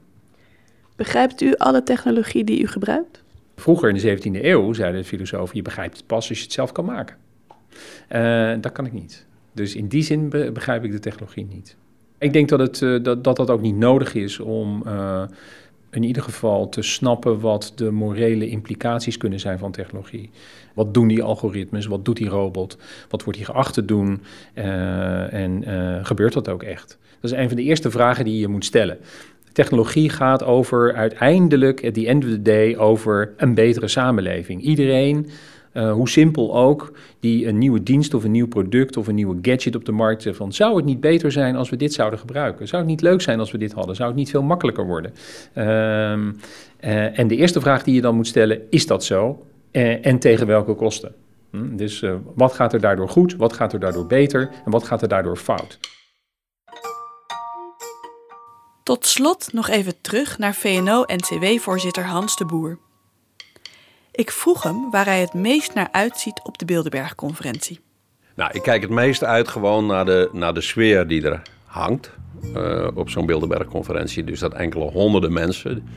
Begrijpt 0.96 1.40
u 1.40 1.54
alle 1.56 1.82
technologie 1.82 2.44
die 2.44 2.62
u 2.62 2.66
gebruikt? 2.66 3.22
Vroeger 3.56 3.88
in 3.88 3.94
de 3.94 4.18
17e 4.18 4.44
eeuw 4.44 4.72
zeiden 4.72 5.00
de 5.00 5.06
filosofen, 5.06 5.56
je 5.56 5.62
begrijpt 5.62 5.96
het 5.96 6.06
pas 6.06 6.28
als 6.28 6.38
je 6.38 6.44
het 6.44 6.52
zelf 6.52 6.72
kan 6.72 6.84
maken. 6.84 7.16
Uh, 8.12 8.52
dat 8.60 8.72
kan 8.72 8.86
ik 8.86 8.92
niet. 8.92 9.26
Dus 9.52 9.74
in 9.74 9.88
die 9.88 10.02
zin 10.02 10.28
begrijp 10.28 10.84
ik 10.84 10.92
de 10.92 10.98
technologie 10.98 11.46
niet. 11.50 11.76
Ik 12.18 12.32
denk 12.32 12.48
dat 12.48 12.58
het, 12.58 12.80
uh, 12.80 13.02
dat, 13.02 13.24
dat, 13.24 13.36
dat 13.36 13.50
ook 13.50 13.60
niet 13.60 13.76
nodig 13.76 14.14
is 14.14 14.40
om 14.40 14.82
in 15.90 16.02
ieder 16.02 16.22
geval 16.22 16.68
te 16.68 16.82
snappen 16.82 17.40
wat 17.40 17.72
de 17.74 17.90
morele 17.90 18.48
implicaties 18.48 19.16
kunnen 19.16 19.40
zijn 19.40 19.58
van 19.58 19.72
technologie. 19.72 20.30
Wat 20.74 20.94
doen 20.94 21.08
die 21.08 21.22
algoritmes? 21.22 21.86
Wat 21.86 22.04
doet 22.04 22.16
die 22.16 22.28
robot? 22.28 22.78
Wat 23.08 23.24
wordt 23.24 23.38
hij 23.38 23.48
geacht 23.48 23.74
te 23.74 23.84
doen? 23.84 24.22
Uh, 24.54 25.32
en 25.32 25.68
uh, 25.68 26.04
gebeurt 26.04 26.32
dat 26.32 26.48
ook 26.48 26.62
echt? 26.62 26.98
Dat 27.20 27.30
is 27.30 27.36
een 27.38 27.48
van 27.48 27.56
de 27.56 27.62
eerste 27.62 27.90
vragen 27.90 28.24
die 28.24 28.40
je 28.40 28.48
moet 28.48 28.64
stellen. 28.64 28.98
Technologie 29.52 30.08
gaat 30.08 30.44
over 30.44 30.94
uiteindelijk, 30.94 31.84
at 31.84 31.94
the 31.94 32.06
end 32.06 32.24
of 32.24 32.30
the 32.30 32.42
day, 32.42 32.76
over 32.76 33.32
een 33.36 33.54
betere 33.54 33.88
samenleving. 33.88 34.62
Iedereen 34.62 35.26
uh, 35.78 35.92
hoe 35.92 36.08
simpel 36.08 36.56
ook, 36.56 36.92
die 37.20 37.46
een 37.46 37.58
nieuwe 37.58 37.82
dienst 37.82 38.14
of 38.14 38.24
een 38.24 38.30
nieuw 38.30 38.48
product 38.48 38.96
of 38.96 39.06
een 39.06 39.14
nieuwe 39.14 39.38
gadget 39.42 39.76
op 39.76 39.84
de 39.84 39.92
markt 39.92 40.22
zetten 40.22 40.42
van 40.42 40.52
zou 40.52 40.76
het 40.76 40.84
niet 40.84 41.00
beter 41.00 41.32
zijn 41.32 41.56
als 41.56 41.70
we 41.70 41.76
dit 41.76 41.92
zouden 41.92 42.18
gebruiken? 42.18 42.68
Zou 42.68 42.82
het 42.82 42.90
niet 42.90 43.00
leuk 43.00 43.20
zijn 43.20 43.38
als 43.38 43.50
we 43.50 43.58
dit 43.58 43.72
hadden? 43.72 43.96
Zou 43.96 44.08
het 44.08 44.18
niet 44.18 44.30
veel 44.30 44.42
makkelijker 44.42 44.86
worden? 44.86 45.12
Ehm, 45.52 46.28
uh, 46.80 47.18
en 47.18 47.28
de 47.28 47.36
eerste 47.36 47.60
vraag 47.60 47.82
die 47.82 47.94
je 47.94 48.00
dan 48.00 48.14
moet 48.14 48.26
stellen, 48.26 48.60
is 48.70 48.86
dat 48.86 49.04
zo? 49.04 49.46
Uh, 49.72 50.06
en 50.06 50.18
tegen 50.18 50.46
welke 50.46 50.74
kosten? 50.74 51.14
Hm? 51.50 51.76
Dus 51.76 52.04
wat 52.34 52.52
gaat 52.52 52.72
er 52.72 52.80
daardoor 52.80 53.08
goed? 53.08 53.36
Wat 53.36 53.52
gaat 53.52 53.72
er 53.72 53.80
daardoor 53.80 54.06
beter? 54.06 54.50
En 54.64 54.70
wat 54.70 54.84
gaat 54.84 55.02
er 55.02 55.08
daardoor 55.08 55.36
fout? 55.36 55.78
Tot 58.82 59.06
slot 59.06 59.52
nog 59.52 59.68
even 59.68 60.00
terug 60.00 60.38
naar 60.38 60.54
VNO-NCW-voorzitter 60.54 62.04
Hans 62.04 62.36
de 62.36 62.44
Boer. 62.44 62.78
Ik 64.18 64.30
vroeg 64.30 64.62
hem 64.62 64.90
waar 64.90 65.04
hij 65.04 65.20
het 65.20 65.34
meest 65.34 65.74
naar 65.74 65.88
uitziet 65.92 66.40
op 66.42 66.58
de 66.58 66.64
Bilderberg-conferentie. 66.64 67.80
Nou, 68.34 68.50
ik 68.52 68.62
kijk 68.62 68.82
het 68.82 68.90
meest 68.90 69.24
uit 69.24 69.48
gewoon 69.48 69.86
naar 69.86 70.04
de, 70.04 70.28
naar 70.32 70.54
de 70.54 70.60
sfeer 70.60 71.06
die 71.06 71.22
er 71.22 71.42
hangt 71.64 72.10
uh, 72.56 72.88
op 72.94 73.10
zo'n 73.10 73.26
Bilderberg-conferentie. 73.26 74.24
Dus 74.24 74.40
dat 74.40 74.54
enkele 74.54 74.84
honderden 74.84 75.32
mensen 75.32 75.88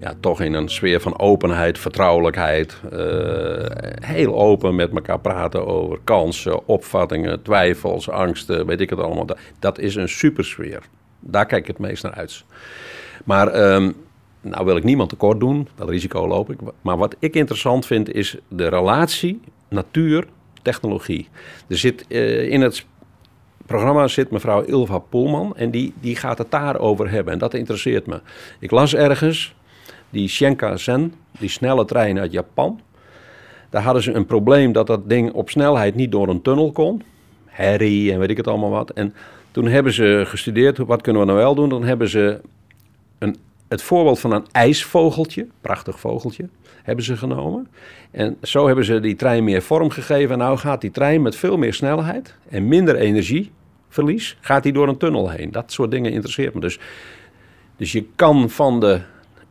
ja, 0.00 0.14
toch 0.20 0.40
in 0.40 0.52
een 0.52 0.68
sfeer 0.68 1.00
van 1.00 1.18
openheid, 1.18 1.78
vertrouwelijkheid. 1.78 2.80
Uh, 2.92 2.98
heel 4.00 4.34
open 4.34 4.74
met 4.74 4.90
elkaar 4.90 5.20
praten 5.20 5.66
over 5.66 5.98
kansen, 6.04 6.66
opvattingen, 6.66 7.42
twijfels, 7.42 8.10
angsten, 8.10 8.66
weet 8.66 8.80
ik 8.80 8.90
het 8.90 8.98
allemaal. 8.98 9.26
Dat, 9.58 9.78
is 9.78 9.94
een 9.94 10.08
supersfeer. 10.08 10.82
Daar 11.20 11.46
kijk 11.46 11.60
ik 11.60 11.66
het 11.66 11.78
meest 11.78 12.02
naar 12.02 12.14
uit. 12.14 12.44
Maar 13.24 13.72
um, 13.72 14.05
nou 14.48 14.64
wil 14.64 14.76
ik 14.76 14.84
niemand 14.84 15.08
tekort 15.08 15.40
doen, 15.40 15.68
dat 15.74 15.88
risico 15.88 16.26
loop 16.26 16.50
ik. 16.50 16.58
Maar 16.80 16.96
wat 16.96 17.16
ik 17.18 17.34
interessant 17.34 17.86
vind 17.86 18.12
is 18.12 18.36
de 18.48 18.68
relatie 18.68 19.40
natuur-technologie. 19.68 21.28
Er 21.68 21.78
zit 21.78 22.04
uh, 22.08 22.50
in 22.50 22.60
het 22.60 22.86
programma 23.66 24.08
zit 24.08 24.30
mevrouw 24.30 24.62
Ilva 24.62 24.98
Polman 24.98 25.56
en 25.56 25.70
die, 25.70 25.92
die 26.00 26.16
gaat 26.16 26.38
het 26.38 26.50
daarover 26.50 27.10
hebben. 27.10 27.32
En 27.32 27.38
dat 27.38 27.54
interesseert 27.54 28.06
me. 28.06 28.20
Ik 28.58 28.70
las 28.70 28.94
ergens, 28.94 29.54
die 30.10 30.28
Shinkansen, 30.28 31.14
die 31.38 31.48
snelle 31.48 31.84
trein 31.84 32.18
uit 32.18 32.32
Japan. 32.32 32.80
Daar 33.70 33.82
hadden 33.82 34.02
ze 34.02 34.12
een 34.12 34.26
probleem 34.26 34.72
dat 34.72 34.86
dat 34.86 35.08
ding 35.08 35.32
op 35.32 35.50
snelheid 35.50 35.94
niet 35.94 36.12
door 36.12 36.28
een 36.28 36.42
tunnel 36.42 36.72
kon. 36.72 37.02
Herrie 37.44 38.12
en 38.12 38.18
weet 38.18 38.30
ik 38.30 38.36
het 38.36 38.48
allemaal 38.48 38.70
wat. 38.70 38.90
En 38.90 39.14
toen 39.50 39.66
hebben 39.66 39.92
ze 39.92 40.22
gestudeerd, 40.26 40.78
wat 40.78 41.02
kunnen 41.02 41.22
we 41.22 41.28
nou 41.28 41.38
wel 41.38 41.54
doen? 41.54 41.68
Dan 41.68 41.84
hebben 41.84 42.08
ze 42.08 42.40
een, 43.18 43.36
het 43.68 43.82
voorbeeld 43.82 44.18
van 44.18 44.32
een 44.32 44.46
ijsvogeltje, 44.52 45.46
prachtig 45.60 46.00
vogeltje, 46.00 46.48
hebben 46.82 47.04
ze 47.04 47.16
genomen. 47.16 47.68
En 48.10 48.36
zo 48.42 48.66
hebben 48.66 48.84
ze 48.84 49.00
die 49.00 49.16
trein 49.16 49.44
meer 49.44 49.62
vorm 49.62 49.90
gegeven. 49.90 50.32
En 50.32 50.38
nou 50.38 50.58
gaat 50.58 50.80
die 50.80 50.90
trein 50.90 51.22
met 51.22 51.36
veel 51.36 51.56
meer 51.56 51.74
snelheid 51.74 52.36
en 52.48 52.68
minder 52.68 52.96
energieverlies, 52.96 54.38
gaat 54.40 54.62
die 54.62 54.72
door 54.72 54.88
een 54.88 54.96
tunnel 54.96 55.30
heen. 55.30 55.50
Dat 55.50 55.72
soort 55.72 55.90
dingen 55.90 56.12
interesseert 56.12 56.54
me. 56.54 56.60
Dus, 56.60 56.78
dus 57.76 57.92
je 57.92 58.06
kan 58.16 58.50
van 58.50 58.80
de 58.80 59.00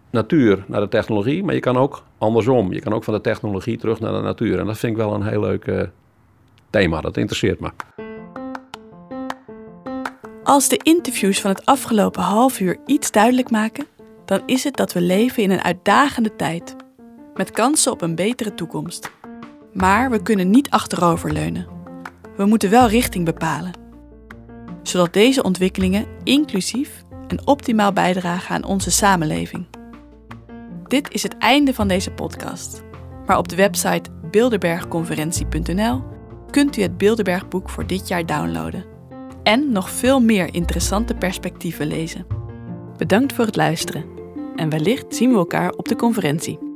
natuur 0.10 0.64
naar 0.68 0.82
de 0.82 0.88
technologie, 0.88 1.44
maar 1.44 1.54
je 1.54 1.60
kan 1.60 1.78
ook 1.78 2.04
andersom. 2.18 2.74
Je 2.74 2.80
kan 2.80 2.94
ook 2.94 3.04
van 3.04 3.14
de 3.14 3.22
technologie 3.22 3.78
terug 3.78 4.00
naar 4.00 4.14
de 4.14 4.22
natuur. 4.22 4.60
En 4.60 4.66
dat 4.66 4.78
vind 4.78 4.92
ik 4.92 4.98
wel 4.98 5.14
een 5.14 5.24
heel 5.24 5.42
leuk 5.42 5.66
uh, 5.66 5.82
thema. 6.70 7.02
Dat 7.02 7.18
interesseert 7.18 7.60
me. 7.60 7.70
Als 10.44 10.68
de 10.68 10.78
interviews 10.84 11.42
van 11.42 11.52
het 11.52 11.66
afgelopen 11.66 12.22
half 12.22 12.60
uur 12.60 12.78
iets 12.86 13.12
duidelijk 13.12 13.50
maken, 13.50 13.86
dan 14.26 14.42
is 14.46 14.64
het 14.64 14.76
dat 14.76 14.94
we 14.94 15.02
leven 15.02 15.44
in 15.44 15.52
een 15.52 15.64
uitdagende 15.64 16.36
tijd. 16.36 16.76
Met 17.34 17.52
kansen 17.52 17.92
op 17.92 18.02
een 18.02 18.16
betere 18.16 18.54
toekomst. 18.54 19.12
Maar 19.74 20.10
we 20.10 20.22
kunnen 20.22 20.50
niet 20.50 20.70
achteroverleunen. 20.70 21.68
We 22.38 22.46
moeten 22.46 22.70
wel 22.70 22.88
richting 22.88 23.26
bepalen. 23.26 23.72
Zodat 24.84 25.14
deze 25.14 25.44
ontwikkelingen 25.44 26.06
inclusief 26.24 27.04
en 27.28 27.48
optimaal 27.48 27.94
bijdragen 27.94 28.56
aan 28.56 28.64
onze 28.64 28.92
samenleving. 28.92 29.66
Dit 30.88 31.14
is 31.14 31.24
het 31.24 31.38
einde 31.38 31.74
van 31.74 31.88
deze 31.88 32.12
podcast. 32.12 32.84
Maar 33.26 33.38
op 33.38 33.48
de 33.48 33.56
website 33.56 34.10
bilderbergconferentie.nl 34.32 36.04
kunt 36.52 36.78
u 36.78 36.82
het 36.82 36.98
Bilderbergboek 36.98 37.70
voor 37.70 37.88
dit 37.88 38.08
jaar 38.08 38.26
downloaden. 38.26 38.86
En 39.44 39.72
nog 39.72 39.90
veel 39.90 40.20
meer 40.20 40.54
interessante 40.54 41.14
perspectieven 41.14 41.88
lezen. 41.88 42.26
Bedankt 42.98 43.34
voor 43.34 43.46
het 43.46 43.56
luisteren. 43.56 44.15
En 44.56 44.70
wellicht 44.70 45.16
zien 45.16 45.32
we 45.32 45.38
elkaar 45.38 45.72
op 45.72 45.88
de 45.88 45.96
conferentie. 45.96 46.75